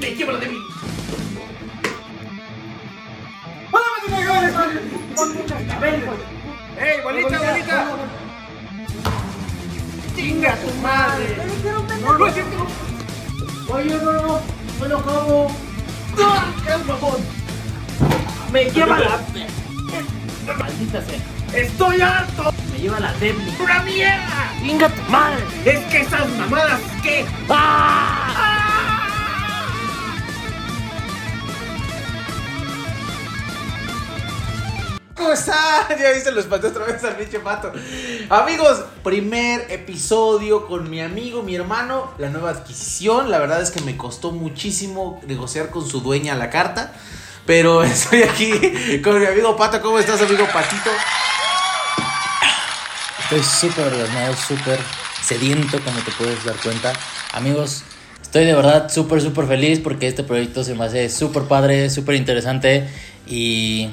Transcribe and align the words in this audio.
Me 0.00 0.10
lleva 0.14 0.32
la 0.32 0.38
de 0.40 0.48
mí. 0.48 0.56
¡Ey, 6.80 7.00
bolita, 7.02 7.38
bolita! 7.38 7.86
¡Chinga 10.16 10.56
tu 10.56 10.74
madre! 10.82 11.36
¡No, 12.02 12.26
es 12.26 12.34
cierto! 12.34 12.66
Oye, 13.68 13.94
no, 14.02 14.40
no 14.80 14.86
lo 14.88 15.02
como. 15.02 15.56
¡Ah, 16.18 16.46
¡Es 16.68 16.86
mamón! 16.86 17.20
Me 18.52 18.64
lleva 18.70 18.98
la. 18.98 19.20
Maldita 20.58 21.02
sea. 21.02 21.60
¡Estoy 21.60 22.00
harto! 22.00 22.51
Lleva 22.82 22.98
la 22.98 23.12
débil. 23.12 23.48
¡Una 23.60 23.80
mierda! 23.84 24.52
¡Chinga 24.60 24.88
tu 24.88 25.02
madre! 25.02 25.44
Es 25.64 25.78
que 25.86 26.00
esas 26.00 26.28
mamadas, 26.30 26.80
¿qué? 27.00 27.24
¡Ah! 27.48 29.08
¿Cómo 35.14 35.32
están? 35.32 35.54
Ya 36.00 36.10
viste, 36.10 36.32
lo 36.32 36.40
espanté 36.40 36.66
otra 36.66 36.86
vez 36.86 37.04
al 37.04 37.14
pinche 37.14 37.38
pato. 37.38 37.72
Amigos, 38.28 38.82
primer 39.04 39.70
episodio 39.70 40.66
con 40.66 40.90
mi 40.90 41.00
amigo, 41.00 41.44
mi 41.44 41.54
hermano, 41.54 42.10
la 42.18 42.30
nueva 42.30 42.50
adquisición. 42.50 43.30
La 43.30 43.38
verdad 43.38 43.62
es 43.62 43.70
que 43.70 43.80
me 43.82 43.96
costó 43.96 44.32
muchísimo 44.32 45.20
negociar 45.28 45.70
con 45.70 45.86
su 45.86 46.00
dueña 46.00 46.34
la 46.34 46.50
carta. 46.50 46.92
Pero 47.46 47.82
estoy 47.84 48.24
aquí 48.24 49.00
con 49.02 49.20
mi 49.20 49.26
amigo 49.26 49.56
Pato. 49.56 49.80
¿Cómo 49.80 50.00
estás, 50.00 50.20
amigo 50.20 50.48
Patito? 50.52 50.90
Estoy 53.32 53.70
súper 53.70 53.86
orgasmado, 53.86 54.34
súper 54.36 54.78
sediento, 55.22 55.78
como 55.82 55.98
te 56.00 56.10
puedes 56.18 56.44
dar 56.44 56.54
cuenta. 56.56 56.92
Amigos, 57.32 57.82
estoy 58.20 58.44
de 58.44 58.54
verdad 58.54 58.92
súper, 58.92 59.22
súper 59.22 59.46
feliz 59.46 59.80
porque 59.80 60.06
este 60.06 60.22
proyecto 60.22 60.62
se 60.64 60.74
me 60.74 60.84
hace 60.84 61.08
súper 61.08 61.44
padre, 61.44 61.88
súper 61.88 62.16
interesante 62.16 62.86
y 63.26 63.88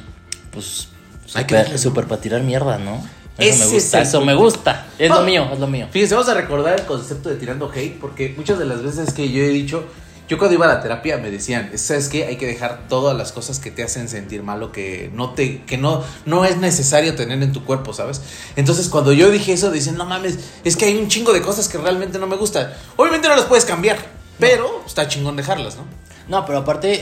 pues 0.52 0.90
Hay 1.36 1.46
que 1.46 1.78
súper 1.78 2.06
para 2.06 2.20
tirar 2.20 2.42
mierda, 2.42 2.80
¿no? 2.80 3.02
Eso 3.38 3.54
es 3.54 3.60
me 3.60 3.66
gusta, 3.68 4.02
eso 4.02 4.26
me 4.26 4.34
gusta. 4.34 4.88
Es 5.00 5.10
lo 5.10 5.22
mío, 5.22 5.50
es 5.54 5.60
lo 5.60 5.68
mío. 5.68 5.88
Fíjense, 5.90 6.16
vamos 6.16 6.30
a 6.30 6.34
recordar 6.34 6.78
el 6.78 6.86
concepto 6.86 7.30
de 7.30 7.36
tirando 7.36 7.72
hate. 7.74 7.98
Porque 7.98 8.34
muchas 8.36 8.60
de 8.60 8.66
las 8.66 8.84
veces 8.84 9.14
que 9.14 9.32
yo 9.32 9.42
he 9.42 9.48
dicho, 9.48 9.86
yo 10.30 10.38
cuando 10.38 10.54
iba 10.54 10.66
a 10.66 10.76
la 10.76 10.80
terapia 10.80 11.18
me 11.18 11.32
decían, 11.32 11.72
¿sabes 11.74 12.08
qué? 12.08 12.28
Hay 12.28 12.38
que 12.38 12.46
dejar 12.46 12.88
todas 12.88 13.18
las 13.18 13.32
cosas 13.32 13.58
que 13.58 13.72
te 13.72 13.82
hacen 13.82 14.08
sentir 14.08 14.44
malo, 14.44 14.72
que 14.72 15.10
no 15.12 15.32
te, 15.32 15.64
que 15.64 15.76
no, 15.76 16.04
no 16.28 16.46
es 16.46 16.58
necesario 16.58 17.16
tener 17.16 17.42
en 17.42 17.52
tu 17.52 17.66
cuerpo, 17.66 17.94
¿sabes? 17.94 18.22
Entonces 18.56 18.90
cuando 18.90 19.12
yo 19.12 19.32
dije 19.32 19.54
eso, 19.54 19.72
dicen, 19.72 19.98
no 19.98 20.06
mames, 20.06 20.38
es 20.64 20.78
que 20.78 20.86
hay 20.86 20.98
un 20.98 21.08
chingo 21.08 21.34
de 21.34 21.42
cosas 21.42 21.68
que 21.68 21.80
realmente 21.80 22.20
no 22.20 22.28
me 22.28 22.36
gustan. 22.36 22.72
Obviamente 22.96 23.28
no 23.28 23.36
las 23.36 23.46
puedes 23.46 23.66
cambiar, 23.66 23.98
pero 24.38 24.84
está 24.86 25.08
chingón 25.08 25.36
dejarlas, 25.36 25.78
¿no? 25.78 25.86
No, 26.28 26.46
pero 26.46 26.60
aparte, 26.60 27.02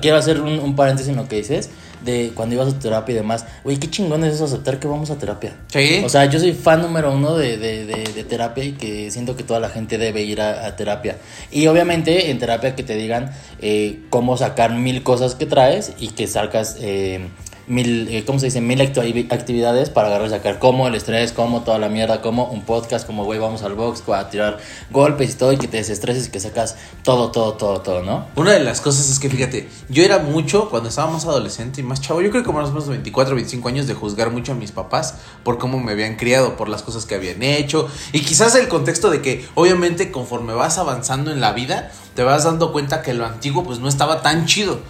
quiero 0.00 0.16
hacer 0.16 0.40
un, 0.40 0.60
un 0.60 0.76
paréntesis 0.76 1.10
en 1.10 1.16
lo 1.16 1.26
que 1.26 1.36
dices, 1.36 1.70
de 2.04 2.32
cuando 2.34 2.54
ibas 2.54 2.74
a 2.74 2.78
terapia 2.78 3.12
y 3.12 3.16
demás. 3.16 3.46
Güey, 3.64 3.78
qué 3.78 3.90
chingón 3.90 4.24
es 4.24 4.34
eso 4.34 4.44
aceptar 4.44 4.78
que 4.78 4.86
vamos 4.86 5.10
a 5.10 5.18
terapia. 5.18 5.56
Sí. 5.68 6.02
O 6.04 6.08
sea, 6.08 6.26
yo 6.26 6.38
soy 6.38 6.52
fan 6.52 6.82
número 6.82 7.12
uno 7.12 7.36
de, 7.36 7.56
de, 7.56 7.86
de, 7.86 8.04
de 8.12 8.24
terapia 8.24 8.64
y 8.64 8.72
que 8.72 9.10
siento 9.10 9.36
que 9.36 9.42
toda 9.42 9.60
la 9.60 9.68
gente 9.68 9.98
debe 9.98 10.22
ir 10.22 10.40
a, 10.40 10.66
a 10.66 10.76
terapia. 10.76 11.18
Y 11.50 11.66
obviamente 11.66 12.30
en 12.30 12.38
terapia 12.38 12.74
que 12.74 12.82
te 12.82 12.96
digan 12.96 13.32
eh, 13.60 14.00
cómo 14.10 14.36
sacar 14.36 14.72
mil 14.74 15.02
cosas 15.02 15.34
que 15.34 15.46
traes 15.46 15.92
y 15.98 16.08
que 16.08 16.26
sacas 16.26 16.76
eh, 16.80 17.28
mil, 17.66 18.08
eh, 18.08 18.24
¿cómo 18.24 18.38
se 18.38 18.46
dice? 18.46 18.60
Mil 18.60 18.80
actividades 18.80 19.90
para 19.90 20.08
agarrar 20.08 20.28
y 20.28 20.30
sacar 20.30 20.58
como 20.58 20.88
el 20.88 20.94
estrés, 20.94 21.32
como 21.32 21.62
toda 21.62 21.78
la 21.78 21.88
mierda, 21.88 22.20
como 22.20 22.44
un 22.46 22.62
podcast, 22.62 23.06
como 23.06 23.24
güey, 23.24 23.38
vamos 23.38 23.62
al 23.62 23.74
box 23.74 24.02
a 24.08 24.30
tirar 24.30 24.58
golpes 24.90 25.32
y 25.32 25.34
todo 25.34 25.52
y 25.52 25.56
que 25.56 25.68
te 25.68 25.78
desestreses 25.78 26.28
y 26.28 26.30
que 26.30 26.40
sacas 26.40 26.76
todo, 27.02 27.30
todo, 27.30 27.54
todo, 27.54 27.80
todo, 27.80 28.02
¿no? 28.02 28.26
Una 28.36 28.52
de 28.52 28.60
las 28.60 28.80
cosas 28.80 29.10
es 29.10 29.18
que, 29.18 29.28
fíjate, 29.28 29.68
yo 29.88 30.02
era 30.02 30.18
mucho, 30.18 30.68
cuando 30.70 30.88
estaba 30.88 31.10
más 31.10 31.24
adolescente 31.24 31.80
y 31.80 31.84
más 31.84 32.00
chavo, 32.00 32.20
yo 32.20 32.30
creo 32.30 32.42
que 32.42 32.46
como 32.46 32.60
más 32.60 32.70
o 32.70 32.72
menos 32.72 32.88
24, 32.88 33.34
25 33.34 33.68
años, 33.68 33.86
de 33.86 33.94
juzgar 33.94 34.30
mucho 34.30 34.52
a 34.52 34.54
mis 34.54 34.72
papás 34.72 35.14
por 35.42 35.58
cómo 35.58 35.80
me 35.80 35.92
habían 35.92 36.16
criado, 36.16 36.56
por 36.56 36.68
las 36.68 36.82
cosas 36.82 37.06
que 37.06 37.14
habían 37.14 37.42
hecho. 37.42 37.88
Y 38.12 38.20
quizás 38.20 38.54
el 38.54 38.68
contexto 38.68 39.10
de 39.10 39.22
que, 39.22 39.46
obviamente, 39.54 40.10
conforme 40.10 40.54
vas 40.54 40.78
avanzando 40.78 41.30
en 41.30 41.40
la 41.40 41.52
vida, 41.52 41.90
te 42.14 42.22
vas 42.22 42.44
dando 42.44 42.72
cuenta 42.72 43.02
que 43.02 43.14
lo 43.14 43.26
antiguo, 43.26 43.64
pues 43.64 43.78
no 43.78 43.88
estaba 43.88 44.22
tan 44.22 44.46
chido. 44.46 44.80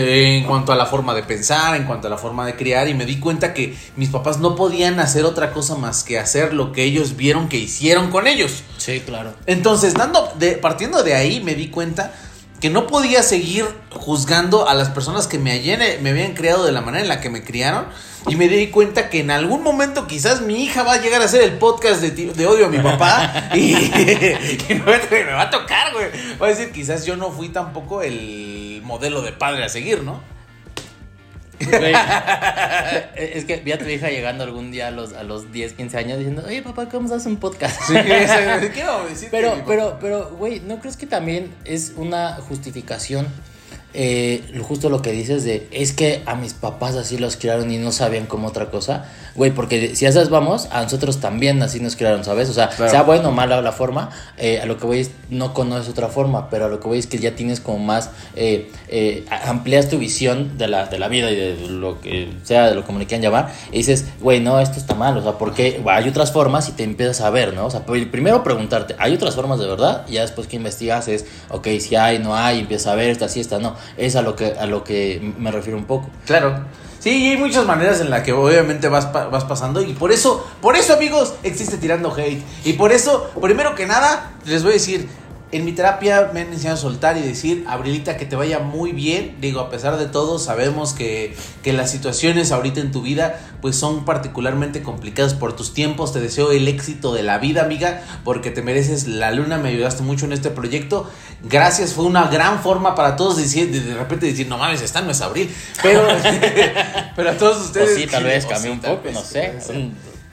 De- 0.00 0.36
en 0.38 0.44
cuanto 0.44 0.72
a 0.72 0.76
la 0.76 0.86
forma 0.86 1.14
de 1.14 1.22
pensar, 1.22 1.76
en 1.76 1.84
cuanto 1.84 2.08
a 2.08 2.10
la 2.10 2.18
forma 2.18 2.44
de 2.46 2.56
criar, 2.56 2.88
y 2.88 2.94
me 2.94 3.06
di 3.06 3.18
cuenta 3.20 3.54
que 3.54 3.76
mis 3.96 4.08
papás 4.08 4.38
no 4.38 4.56
podían 4.56 4.98
hacer 5.00 5.24
otra 5.24 5.52
cosa 5.52 5.76
más 5.76 6.02
que 6.02 6.18
hacer 6.18 6.52
lo 6.52 6.72
que 6.72 6.82
ellos 6.82 7.16
vieron 7.16 7.48
que 7.48 7.56
hicieron 7.58 8.10
con 8.10 8.26
ellos. 8.26 8.62
Sí, 8.78 9.00
claro. 9.00 9.34
Entonces, 9.46 9.94
dando 9.94 10.32
de, 10.38 10.52
partiendo 10.52 11.02
de 11.02 11.14
ahí, 11.14 11.40
me 11.40 11.54
di 11.54 11.68
cuenta 11.68 12.12
que 12.60 12.70
no 12.70 12.86
podía 12.86 13.22
seguir 13.22 13.66
juzgando 13.90 14.68
a 14.68 14.74
las 14.74 14.88
personas 14.88 15.26
que 15.26 15.38
me, 15.38 15.60
me 16.00 16.10
habían 16.10 16.34
criado 16.34 16.64
de 16.64 16.72
la 16.72 16.80
manera 16.80 17.02
en 17.02 17.08
la 17.08 17.20
que 17.20 17.30
me 17.30 17.42
criaron. 17.44 17.86
Y 18.26 18.36
me 18.36 18.48
di 18.48 18.68
cuenta 18.68 19.10
que 19.10 19.20
en 19.20 19.30
algún 19.30 19.62
momento 19.62 20.06
quizás 20.06 20.40
mi 20.40 20.64
hija 20.64 20.82
va 20.82 20.94
a 20.94 21.00
llegar 21.02 21.20
a 21.20 21.26
hacer 21.26 21.42
el 21.42 21.58
podcast 21.58 22.00
de, 22.00 22.10
de 22.10 22.46
odio 22.46 22.66
a 22.66 22.68
mi 22.70 22.78
papá. 22.78 23.50
y 23.54 23.74
va 24.80 24.98
me 25.10 25.32
va 25.32 25.42
a 25.42 25.50
tocar, 25.50 25.92
güey. 25.92 26.06
Va 26.40 26.46
a 26.46 26.48
decir, 26.48 26.72
quizás 26.72 27.04
yo 27.04 27.16
no 27.16 27.30
fui 27.30 27.50
tampoco 27.50 28.00
el 28.00 28.53
modelo 28.84 29.22
de 29.22 29.32
padre 29.32 29.64
a 29.64 29.68
seguir, 29.68 30.02
¿no? 30.02 30.20
Güey, 31.60 31.94
es 33.16 33.44
que 33.44 33.56
vi 33.56 33.72
a 33.72 33.78
tu 33.78 33.86
hija 33.86 34.08
llegando 34.08 34.44
algún 34.44 34.70
día 34.70 34.88
a 34.88 34.90
los, 34.90 35.12
a 35.12 35.22
los 35.22 35.52
10, 35.52 35.74
15 35.74 35.98
años 35.98 36.18
diciendo, 36.18 36.42
oye 36.46 36.62
papá, 36.62 36.88
¿cómo 36.88 37.12
haces 37.12 37.26
un 37.26 37.36
podcast? 37.36 37.80
Sí, 37.82 37.94
Pero, 39.30 39.62
pero, 39.66 39.98
pero, 40.00 40.30
güey, 40.36 40.60
¿no 40.60 40.80
crees 40.80 40.96
que 40.96 41.06
también 41.06 41.54
es 41.64 41.92
una 41.96 42.34
justificación? 42.34 43.26
Eh, 43.94 44.42
lo- 44.52 44.64
justo 44.64 44.88
lo 44.90 45.00
que 45.02 45.12
dices 45.12 45.44
de 45.44 45.66
es 45.70 45.92
que 45.92 46.22
a 46.26 46.34
mis 46.34 46.52
papás 46.52 46.94
así 46.96 47.16
los 47.16 47.36
criaron 47.36 47.70
y 47.70 47.78
no 47.78 47.92
sabían 47.92 48.26
como 48.26 48.48
otra 48.48 48.70
cosa, 48.70 49.04
güey, 49.36 49.50
porque 49.52 49.94
si 49.96 50.06
a 50.06 50.08
esas 50.08 50.30
vamos, 50.30 50.68
a 50.72 50.82
nosotros 50.82 51.20
también 51.20 51.62
así 51.62 51.80
nos 51.80 51.96
criaron, 51.96 52.24
¿sabes? 52.24 52.48
O 52.48 52.52
sea, 52.52 52.68
Claro. 52.70 52.90
sea 52.90 53.02
bueno 53.02 53.28
o 53.28 53.32
mala 53.32 53.60
la 53.62 53.72
forma, 53.72 54.10
eh, 54.36 54.60
a 54.60 54.66
lo 54.66 54.76
que 54.78 54.86
voy 54.86 54.98
es 55.00 55.10
no 55.30 55.54
conoces 55.54 55.88
otra 55.88 56.08
forma, 56.08 56.50
pero 56.50 56.66
a 56.66 56.68
lo 56.68 56.80
que 56.80 56.88
voy 56.88 56.98
es 56.98 57.06
que 57.06 57.18
ya 57.18 57.34
tienes 57.36 57.60
como 57.60 57.78
más, 57.78 58.10
eh, 58.36 58.70
eh, 58.88 59.24
amplias 59.46 59.88
tu 59.88 59.98
visión 59.98 60.58
de 60.58 60.68
la, 60.68 60.86
de 60.86 60.98
la 60.98 61.08
vida 61.08 61.30
y 61.30 61.36
de 61.36 61.56
lo 61.68 62.00
que 62.00 62.32
sea, 62.44 62.68
de 62.68 62.74
lo 62.74 62.84
como 62.84 62.98
le 62.98 63.06
quieran 63.06 63.22
llamar, 63.22 63.52
y 63.72 63.78
dices, 63.78 64.04
güey, 64.20 64.40
no, 64.40 64.60
esto 64.60 64.78
está 64.78 64.94
mal, 64.94 65.16
o 65.18 65.22
sea, 65.22 65.32
porque 65.32 65.80
hay 65.86 66.08
otras 66.08 66.32
formas 66.32 66.68
y 66.68 66.72
te 66.72 66.82
empiezas 66.84 67.20
a 67.20 67.30
ver, 67.30 67.54
¿no? 67.54 67.66
O 67.66 67.70
sea, 67.70 67.86
pri- 67.86 68.06
primero 68.06 68.42
preguntarte, 68.44 68.94
¿hay 68.98 69.14
otras 69.14 69.34
formas 69.34 69.58
de 69.58 69.66
verdad? 69.66 70.04
Y 70.08 70.12
ya 70.14 70.22
después 70.22 70.46
que 70.46 70.56
investigas 70.56 71.08
es, 71.08 71.24
ok, 71.50 71.68
si 71.80 71.96
hay, 71.96 72.18
no 72.18 72.36
hay, 72.36 72.60
empiezas 72.60 72.88
a 72.88 72.94
ver, 72.94 73.10
esta 73.10 73.28
sí, 73.28 73.40
esta 73.40 73.58
no. 73.58 73.74
Es 73.96 74.16
a 74.16 74.22
lo 74.22 74.36
que, 74.36 74.52
a 74.58 74.66
lo 74.66 74.84
que 74.84 75.32
me 75.38 75.50
refiero 75.50 75.78
un 75.78 75.84
poco. 75.84 76.08
Claro. 76.26 76.64
Sí, 76.98 77.10
y 77.10 77.30
hay 77.32 77.36
muchas 77.36 77.66
maneras 77.66 78.00
en 78.00 78.08
las 78.08 78.22
que 78.22 78.32
obviamente 78.32 78.88
vas, 78.88 79.12
vas 79.12 79.44
pasando 79.44 79.82
y 79.82 79.92
por 79.92 80.10
eso, 80.10 80.46
por 80.62 80.74
eso 80.74 80.94
amigos, 80.94 81.34
existe 81.42 81.76
tirando 81.76 82.14
hate. 82.14 82.42
Y 82.64 82.72
por 82.74 82.92
eso, 82.92 83.30
primero 83.42 83.74
que 83.74 83.84
nada, 83.84 84.32
les 84.46 84.62
voy 84.62 84.70
a 84.70 84.74
decir, 84.74 85.06
en 85.54 85.64
mi 85.64 85.70
terapia 85.70 86.30
me 86.34 86.40
han 86.40 86.52
enseñado 86.52 86.76
a 86.76 86.80
soltar 86.80 87.16
y 87.16 87.20
decir, 87.20 87.64
Abrilita, 87.68 88.16
que 88.16 88.26
te 88.26 88.34
vaya 88.34 88.58
muy 88.58 88.90
bien. 88.90 89.36
Digo, 89.40 89.60
a 89.60 89.70
pesar 89.70 89.96
de 89.98 90.06
todo, 90.06 90.40
sabemos 90.40 90.94
que, 90.94 91.36
que 91.62 91.72
las 91.72 91.92
situaciones 91.92 92.50
ahorita 92.50 92.80
en 92.80 92.90
tu 92.90 93.02
vida 93.02 93.38
pues 93.60 93.76
son 93.76 94.04
particularmente 94.04 94.82
complicadas 94.82 95.32
por 95.32 95.54
tus 95.54 95.72
tiempos. 95.72 96.12
Te 96.12 96.18
deseo 96.18 96.50
el 96.50 96.66
éxito 96.66 97.14
de 97.14 97.22
la 97.22 97.38
vida, 97.38 97.62
amiga, 97.62 98.02
porque 98.24 98.50
te 98.50 98.62
mereces 98.62 99.06
la 99.06 99.30
luna. 99.30 99.56
Me 99.58 99.68
ayudaste 99.68 100.02
mucho 100.02 100.26
en 100.26 100.32
este 100.32 100.50
proyecto. 100.50 101.08
Gracias, 101.44 101.92
fue 101.92 102.04
una 102.04 102.26
gran 102.26 102.60
forma 102.60 102.96
para 102.96 103.14
todos 103.14 103.36
decir, 103.36 103.70
de, 103.70 103.94
repente 103.94 104.26
decir, 104.26 104.48
no 104.48 104.58
mames, 104.58 104.82
esta 104.82 105.02
no 105.02 105.12
es 105.12 105.20
Abril. 105.20 105.54
Pero, 105.82 106.04
pero 107.16 107.30
a 107.30 107.34
todos 107.34 107.58
O 107.58 107.64
ustedes... 107.66 107.94
sí, 107.94 108.06
tal 108.08 108.24
vez 108.24 108.44
sí, 108.56 108.68
un 108.68 108.80
poco, 108.80 109.02
vez, 109.04 109.14
no 109.14 109.22
sé. 109.22 109.54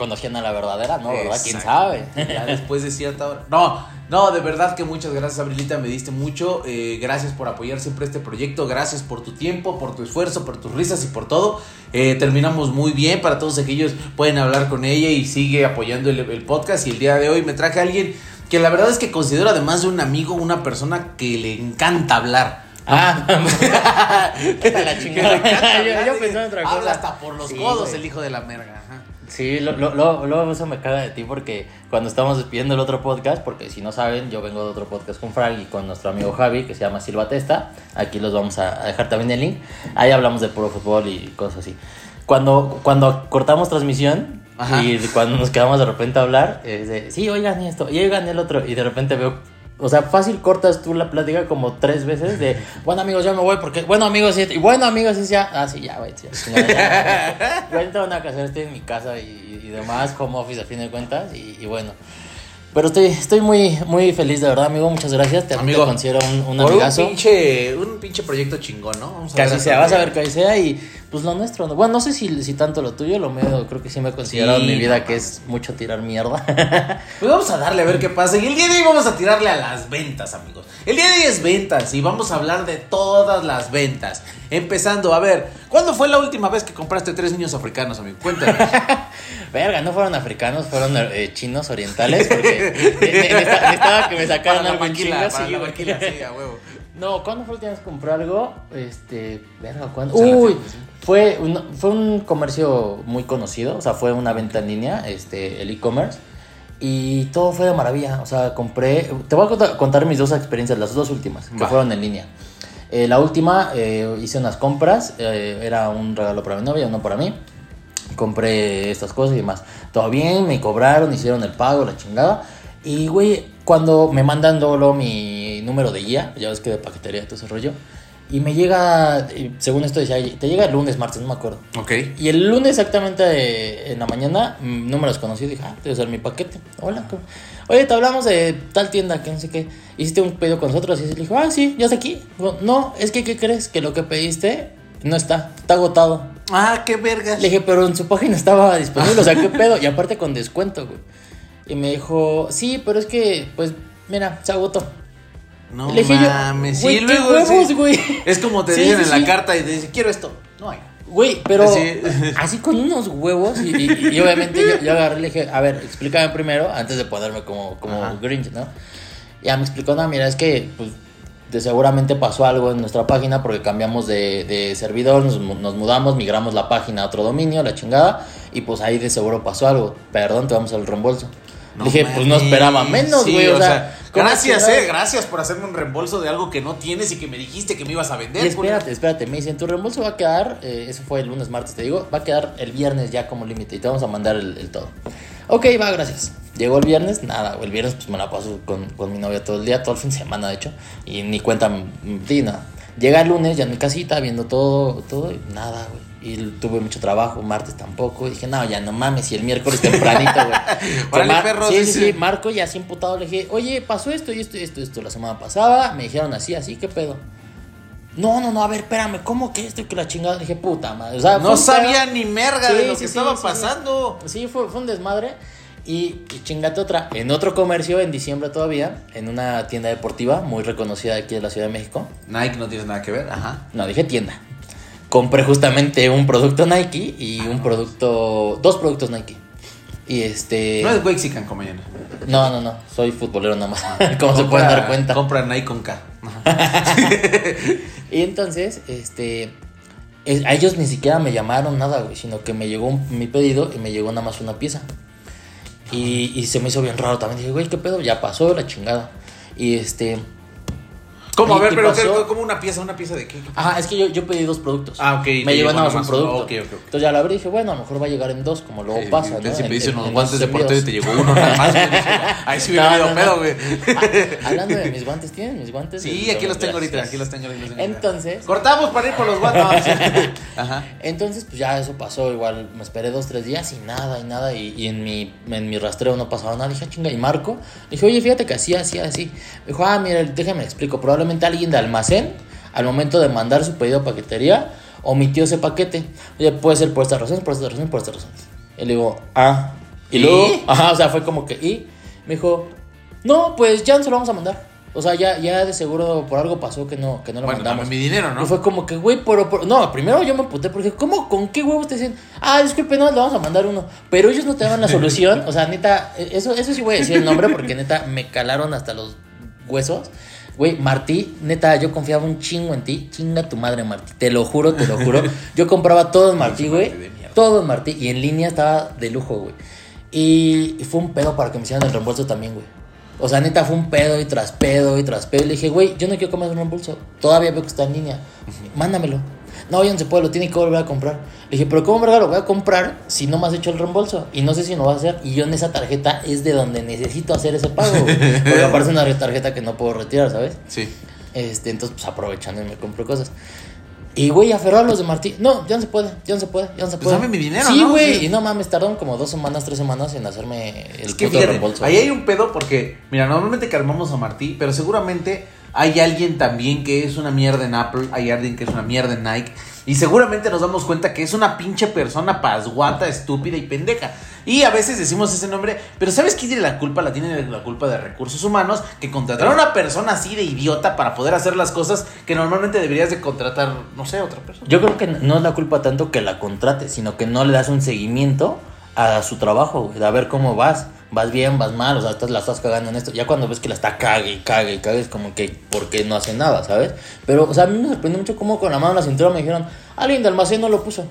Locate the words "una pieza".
254.42-254.82, 262.42-262.82, 262.82-263.16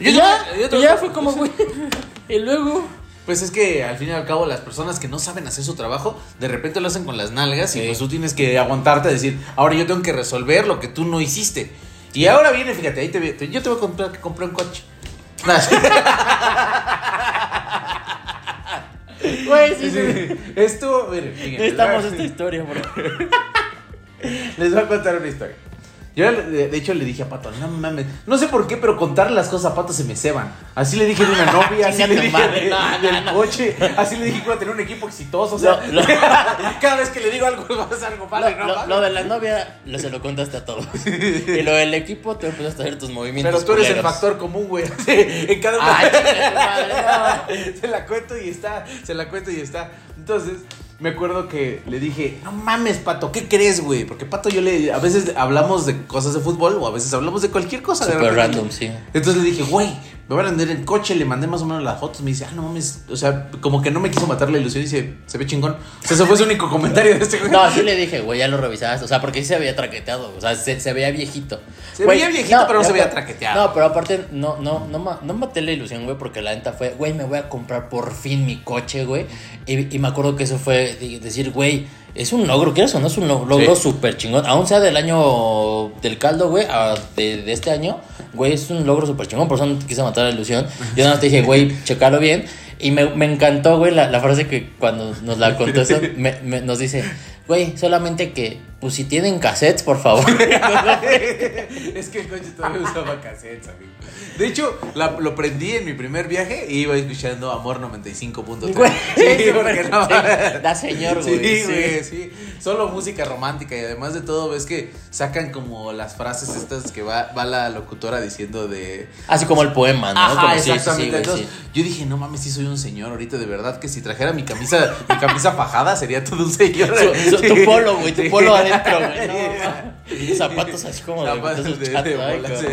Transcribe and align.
Yo 0.00 0.10
y 0.10 0.12
te- 0.12 0.18
ya, 0.18 0.38
yo 0.60 0.68
te- 0.68 0.78
y 0.78 0.82
ya 0.82 0.96
fue 0.96 1.12
como, 1.12 1.30
güey. 1.32 1.50
y 2.28 2.38
luego. 2.40 2.84
Pues 3.24 3.42
es 3.42 3.50
que 3.52 3.82
al 3.84 3.96
fin 3.96 4.08
y 4.08 4.12
al 4.12 4.24
cabo 4.26 4.46
las 4.46 4.60
personas 4.60 4.98
que 5.00 5.08
no 5.08 5.18
saben 5.18 5.46
hacer 5.46 5.64
su 5.64 5.74
trabajo, 5.74 6.16
de 6.38 6.46
repente 6.48 6.80
lo 6.80 6.88
hacen 6.88 7.04
con 7.04 7.16
las 7.16 7.30
nalgas 7.32 7.74
y 7.76 7.80
Sí. 7.80 7.86
pues 7.86 7.98
tú 7.98 8.08
tienes 8.08 8.34
que 8.34 8.56
aguantarte 8.58 9.08
a 9.08 9.12
decir, 9.12 9.38
ahora 9.56 9.74
yo 9.74 9.86
tengo 9.86 10.02
que 10.02 10.12
resolver 10.12 10.66
lo 10.66 10.78
que 10.80 10.88
tú 10.88 11.04
no 11.04 11.20
hiciste. 11.20 11.72
Y 12.14 12.26
ahora 12.26 12.50
viene, 12.52 12.74
fíjate, 12.74 13.00
ahí 13.00 13.08
te, 13.08 13.48
yo 13.50 13.62
te 13.62 13.68
voy 13.68 13.78
a 13.78 13.80
comprar 13.80 14.10
que 14.12 14.18
compré 14.20 14.44
un 14.44 14.52
coche. 14.52 14.82
Güey, 19.46 19.74
sí, 19.74 19.90
sí. 19.90 20.36
Esto, 20.56 21.08
miren, 21.10 21.32
fíjense, 21.34 21.58
Necesitamos 21.58 22.04
voy 22.04 22.12
esta 22.12 22.22
historia, 22.22 22.62
bro. 22.62 22.80
Les 24.58 24.72
voy 24.72 24.82
a 24.82 24.88
contar 24.88 25.16
una 25.16 25.28
historia. 25.28 25.56
Yo, 26.16 26.32
de 26.32 26.68
de 26.68 26.76
hecho, 26.78 26.94
le 26.94 27.04
dije 27.04 27.24
a 27.24 27.28
Pato, 27.28 27.50
no 27.60 27.68
mames, 27.68 28.06
no 28.26 28.38
sé 28.38 28.48
por 28.48 28.66
qué, 28.66 28.78
pero 28.78 28.96
contarle 28.96 29.34
las 29.36 29.48
cosas 29.48 29.72
a 29.72 29.74
Pato 29.74 29.92
se 29.92 30.02
me 30.04 30.16
ceban. 30.16 30.50
Así 30.74 30.96
le 30.96 31.04
dije 31.04 31.22
de 31.26 31.30
una 31.30 31.44
novia, 31.52 31.88
así 31.88 32.06
le 32.06 32.18
dije 32.18 32.48
de- 32.48 32.70
no, 32.70 32.98
del 33.02 33.24
no. 33.26 33.34
coche, 33.34 33.76
así 33.98 34.16
le 34.16 34.24
dije 34.24 34.38
que 34.38 34.44
iba 34.46 34.54
a 34.54 34.58
tener 34.58 34.72
un 34.74 34.80
equipo 34.80 35.06
exitoso. 35.08 35.56
O 35.56 35.58
sea, 35.58 35.86
Lo- 35.92 36.00
lo- 36.00 36.06
cada 36.80 36.96
vez 36.96 37.10
que 37.10 37.20
le 37.20 37.30
digo 37.30 37.44
algo, 37.46 37.66
va 37.76 37.84
a 37.84 37.98
ser 37.98 38.12
algo 38.14 38.26
malo. 38.28 38.48
Lo, 38.66 38.86
no 38.86 39.00
de 39.02 39.10
la 39.10 39.24
novia 39.24 39.78
lo, 39.84 39.98
se 39.98 40.08
lo 40.08 40.22
contaste 40.22 40.56
a 40.56 40.64
todos. 40.64 40.86
Y 41.06 41.60
lo 41.62 41.72
del 41.72 41.92
equipo, 41.92 42.34
tú 42.36 42.46
empezaste 42.46 42.82
a 42.82 42.86
hacer 42.86 42.98
tus 42.98 43.10
movimientos. 43.10 43.52
Pero 43.62 43.66
tú 43.66 43.72
eres 43.82 43.94
el 43.94 44.02
factor 44.02 44.38
común, 44.38 44.68
güey. 44.68 44.86
En 45.06 45.60
cada 45.60 45.78
una. 45.78 45.98
Ay, 47.46 47.76
se 47.78 47.88
la 47.88 48.06
cuento 48.06 48.36
y 48.38 48.48
está. 48.48 48.84
Se 49.04 49.12
la 49.14 49.28
cuento 49.28 49.50
y 49.50 49.60
está. 49.60 49.90
Entonces, 50.16 50.54
me 50.98 51.10
acuerdo 51.10 51.48
que 51.48 51.82
le 51.86 52.00
dije, 52.00 52.38
no 52.42 52.52
mames, 52.52 52.98
Pato, 52.98 53.30
¿qué 53.30 53.48
crees, 53.48 53.82
güey? 53.82 54.04
Porque 54.04 54.24
Pato 54.24 54.48
yo 54.48 54.60
le. 54.62 54.92
A 54.92 54.98
veces 54.98 55.32
hablamos 55.36 55.84
de 55.84 56.06
cosas 56.06 56.32
de 56.34 56.40
fútbol 56.40 56.78
o 56.80 56.86
a 56.86 56.90
veces 56.90 57.12
hablamos 57.12 57.42
de 57.42 57.50
cualquier 57.50 57.82
cosa. 57.82 58.06
de 58.06 58.12
Super 58.12 58.34
random, 58.34 58.70
sí. 58.70 58.90
Entonces 59.12 59.42
le 59.42 59.50
dije, 59.50 59.62
güey, 59.64 59.94
me 60.28 60.34
van 60.34 60.46
a 60.46 60.48
vender 60.50 60.70
en 60.70 60.84
coche, 60.84 61.14
le 61.14 61.24
mandé 61.24 61.46
más 61.46 61.62
o 61.62 61.66
menos 61.66 61.82
las 61.84 62.00
fotos, 62.00 62.20
me 62.22 62.30
dice, 62.30 62.44
ah, 62.46 62.52
no 62.54 62.62
mames, 62.62 63.02
o 63.08 63.16
sea, 63.16 63.48
como 63.60 63.80
que 63.80 63.90
no 63.92 64.00
me 64.00 64.10
quiso 64.10 64.26
matar 64.26 64.50
la 64.50 64.58
ilusión 64.58 64.82
y 64.82 64.86
dice, 64.86 65.14
se 65.26 65.38
ve 65.38 65.46
chingón. 65.46 65.72
O 65.72 66.06
sea, 66.06 66.16
ese 66.16 66.26
fue 66.26 66.36
su 66.36 66.44
único 66.50 66.68
comentario 66.68 67.14
de 67.16 67.22
este 67.22 67.38
güey. 67.38 67.50
No, 67.50 67.70
sí 67.70 67.82
le 67.82 67.94
dije, 67.94 68.20
güey, 68.20 68.40
ya 68.40 68.48
lo 68.48 68.56
revisaste. 68.56 69.04
O 69.04 69.08
sea, 69.08 69.20
porque 69.20 69.40
sí 69.42 69.46
se 69.48 69.54
había 69.54 69.76
traqueteado. 69.76 70.32
O 70.36 70.40
sea, 70.40 70.54
se, 70.56 70.80
se 70.80 70.92
veía 70.92 71.10
viejito. 71.12 71.60
Se 71.92 72.04
Güey, 72.04 72.18
veía 72.18 72.28
viejito, 72.30 72.64
pero 72.66 72.80
no 72.80 72.84
se 72.84 72.92
veía 72.92 73.08
traqueteado. 73.08 73.68
No, 73.68 73.72
pero 73.72 73.86
aparte, 73.86 74.26
no, 74.32 74.56
no, 74.60 74.86
no, 74.90 74.98
ma- 74.98 75.20
no 75.22 75.32
maté 75.34 75.62
la 75.62 75.70
ilusión, 75.72 76.04
güey, 76.04 76.18
porque 76.18 76.42
la 76.42 76.54
neta 76.54 76.72
fue, 76.72 76.90
güey, 76.90 77.12
me 77.14 77.24
voy 77.24 77.38
a 77.38 77.48
comprar 77.48 77.88
por 77.88 78.12
fin 78.14 78.44
mi 78.44 78.56
coche, 78.62 79.04
güey. 79.04 79.26
Y, 79.66 79.94
y 79.94 79.98
me 80.00 80.08
acuerdo 80.08 80.34
que 80.36 80.42
eso 80.44 80.58
fue 80.58 80.94
de- 81.00 81.20
decir, 81.20 81.52
güey, 81.52 81.86
es 82.18 82.32
un 82.32 82.46
logro, 82.46 82.72
¿quieres 82.74 82.94
o 82.94 83.00
no? 83.00 83.06
Es 83.06 83.16
un 83.18 83.28
lo- 83.28 83.44
logro 83.44 83.74
Sí. 83.76 83.82
súper 83.82 84.16
chingón. 84.16 84.44
Aún 84.46 84.66
sea 84.66 84.80
del 84.80 84.96
año 84.96 85.90
del 86.02 86.18
caldo, 86.18 86.48
güey, 86.50 86.64
a 86.68 86.94
de, 87.16 87.42
de 87.42 87.52
este 87.52 87.70
año, 87.70 87.98
güey, 88.34 88.52
es 88.52 88.70
un 88.70 88.86
logro 88.86 89.06
súper 89.06 89.26
chingón. 89.26 89.48
Por 89.48 89.56
eso 89.58 89.66
no 89.66 89.78
te 89.78 89.86
quise 89.86 90.02
matar 90.02 90.24
la 90.24 90.30
ilusión. 90.30 90.66
Yo 90.96 91.04
nada 91.04 91.10
más 91.16 91.20
te 91.20 91.26
dije, 91.28 91.42
güey, 91.42 91.72
checalo 91.84 92.18
bien. 92.18 92.44
Y 92.78 92.90
me, 92.90 93.06
me 93.06 93.24
encantó, 93.30 93.78
güey, 93.78 93.94
la, 93.94 94.10
la 94.10 94.20
frase 94.20 94.46
que 94.46 94.70
cuando 94.78 95.14
nos 95.22 95.38
la 95.38 95.56
contestó, 95.58 95.96
me- 96.16 96.40
me- 96.42 96.60
nos 96.60 96.78
dice, 96.78 97.04
güey, 97.48 97.76
solamente 97.76 98.32
que, 98.32 98.58
pues 98.80 98.94
si 98.94 99.04
tienen 99.04 99.38
cassettes, 99.38 99.82
por 99.82 100.00
favor. 100.02 100.24
es 101.94 102.08
que 102.08 102.20
el 102.20 102.28
coche 102.28 102.50
todavía 102.56 102.82
usaba 102.82 103.20
cassettes, 103.20 103.68
amigo. 103.68 103.90
De 104.38 104.46
hecho, 104.46 104.78
la- 104.94 105.12
lo 105.18 105.34
prendí 105.34 105.72
en 105.72 105.84
mi 105.86 105.94
primer 105.94 106.28
viaje 106.28 106.66
y 106.68 106.80
iba 106.80 106.94
escuchando 106.96 107.50
Amor 107.52 107.80
95.3. 107.80 108.74
Güey, 108.74 108.90
sí, 109.16 109.50
porque 109.54 109.84
no. 109.90 110.06
da 110.06 110.74
señor, 110.74 111.22
güey, 111.22 111.38
Sí, 111.38 111.56
sí. 111.60 111.64
güey, 111.64 112.04
sí. 112.04 112.32
Solo 112.60 112.88
música 112.88 113.24
romántica 113.24 113.76
y 113.76 113.80
además 113.80 114.14
de 114.14 114.20
todo, 114.22 114.48
ves 114.50 114.66
que 114.66 114.90
sacan 115.10 115.52
como 115.52 115.92
las 115.92 116.16
frases 116.16 116.54
estas 116.56 116.90
que 116.90 117.02
va, 117.02 117.30
va 117.36 117.44
la 117.44 117.68
locutora 117.70 118.20
diciendo 118.20 118.66
de. 118.68 119.08
Así 119.28 119.46
como 119.46 119.62
el 119.62 119.72
poema, 119.72 120.12
¿no? 120.14 120.20
Ajá, 120.20 120.40
Como 120.40 120.54
sí, 120.54 120.58
sí, 120.60 120.64
sí, 120.64 120.70
exactamente. 120.72 121.16
Entonces, 121.18 121.46
yo 121.74 121.82
dije, 121.82 122.06
no 122.06 122.16
mames, 122.16 122.40
sí 122.40 122.50
soy 122.50 122.64
un 122.66 122.78
señor 122.78 123.10
ahorita, 123.10 123.36
de 123.38 123.46
verdad 123.46 123.78
que 123.78 123.88
si 123.88 124.00
trajera 124.02 124.32
mi 124.32 124.42
camisa, 124.42 124.94
mi 125.08 125.16
camisa 125.16 125.52
fajada 125.52 125.96
sería 125.96 126.24
todo 126.24 126.44
un 126.44 126.52
señor. 126.52 126.94
Su- 126.98 127.36
su- 127.36 127.42
tu 127.42 127.64
polo, 127.64 127.96
güey, 127.98 128.12
tu 128.12 128.28
polo 128.30 128.54
adentro, 128.72 128.98
güey. 128.98 129.26
No, 129.26 129.34
mames. 129.34 130.38
zapatos 130.38 130.84
así 130.84 131.02
como 131.02 131.24
de, 131.24 131.30
Zapatos 131.34 131.78
de 131.78 132.16
bolas. 132.16 132.64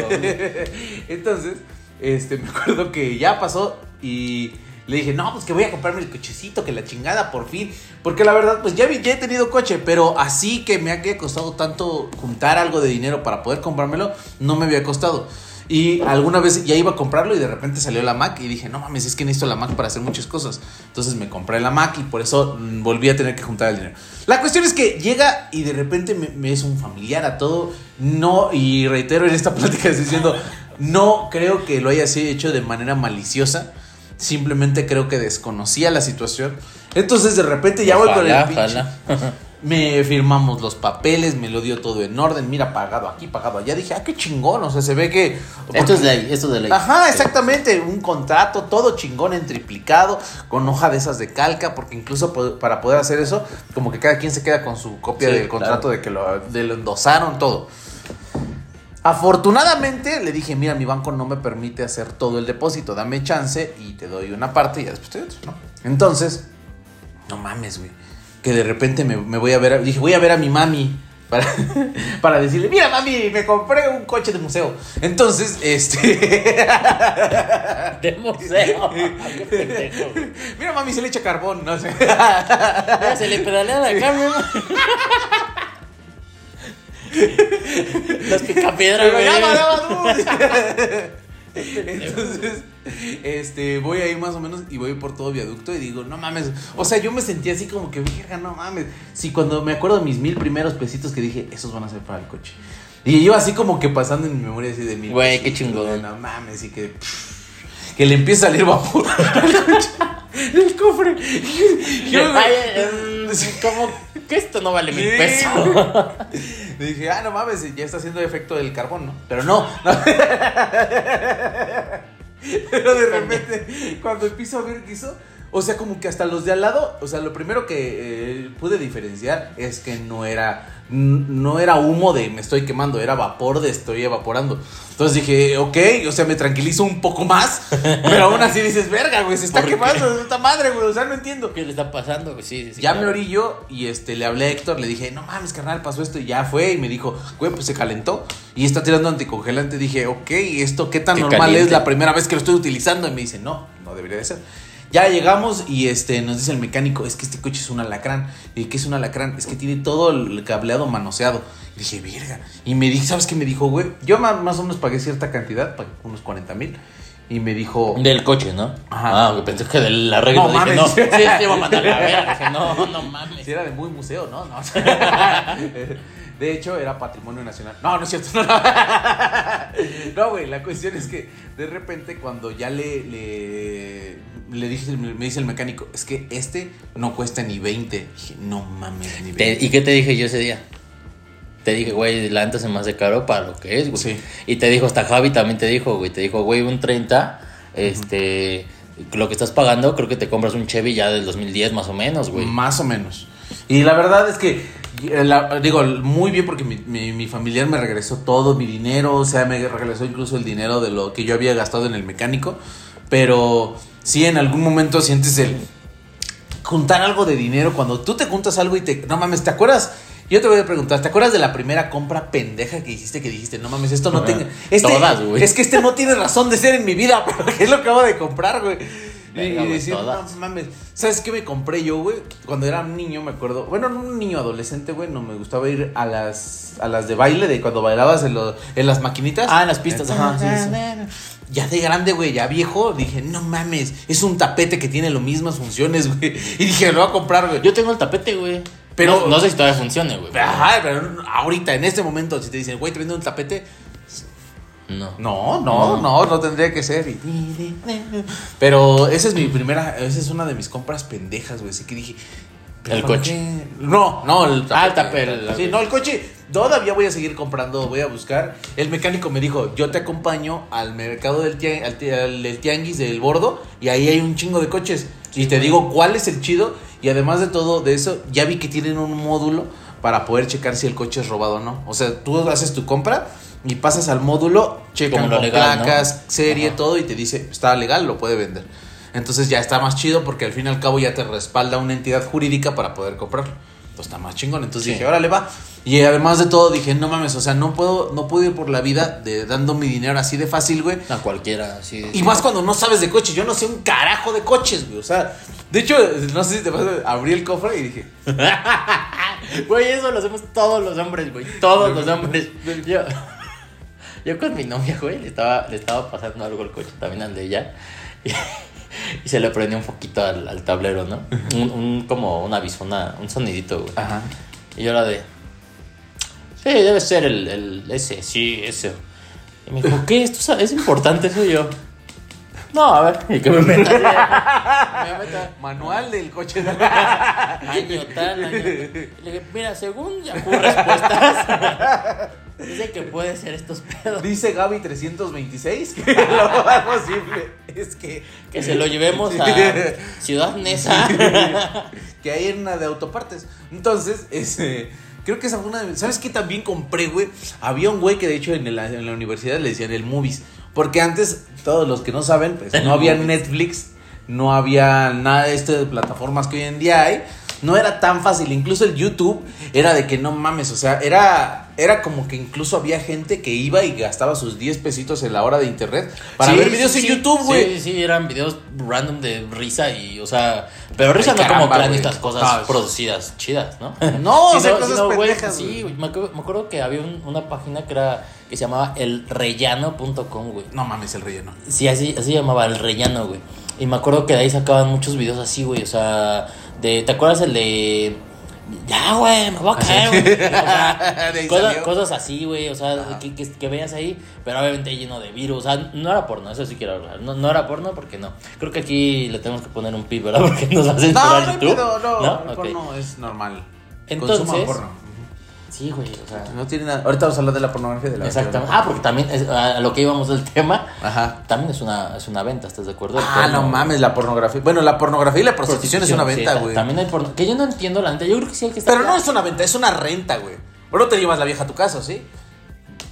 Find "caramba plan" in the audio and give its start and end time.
381.70-381.88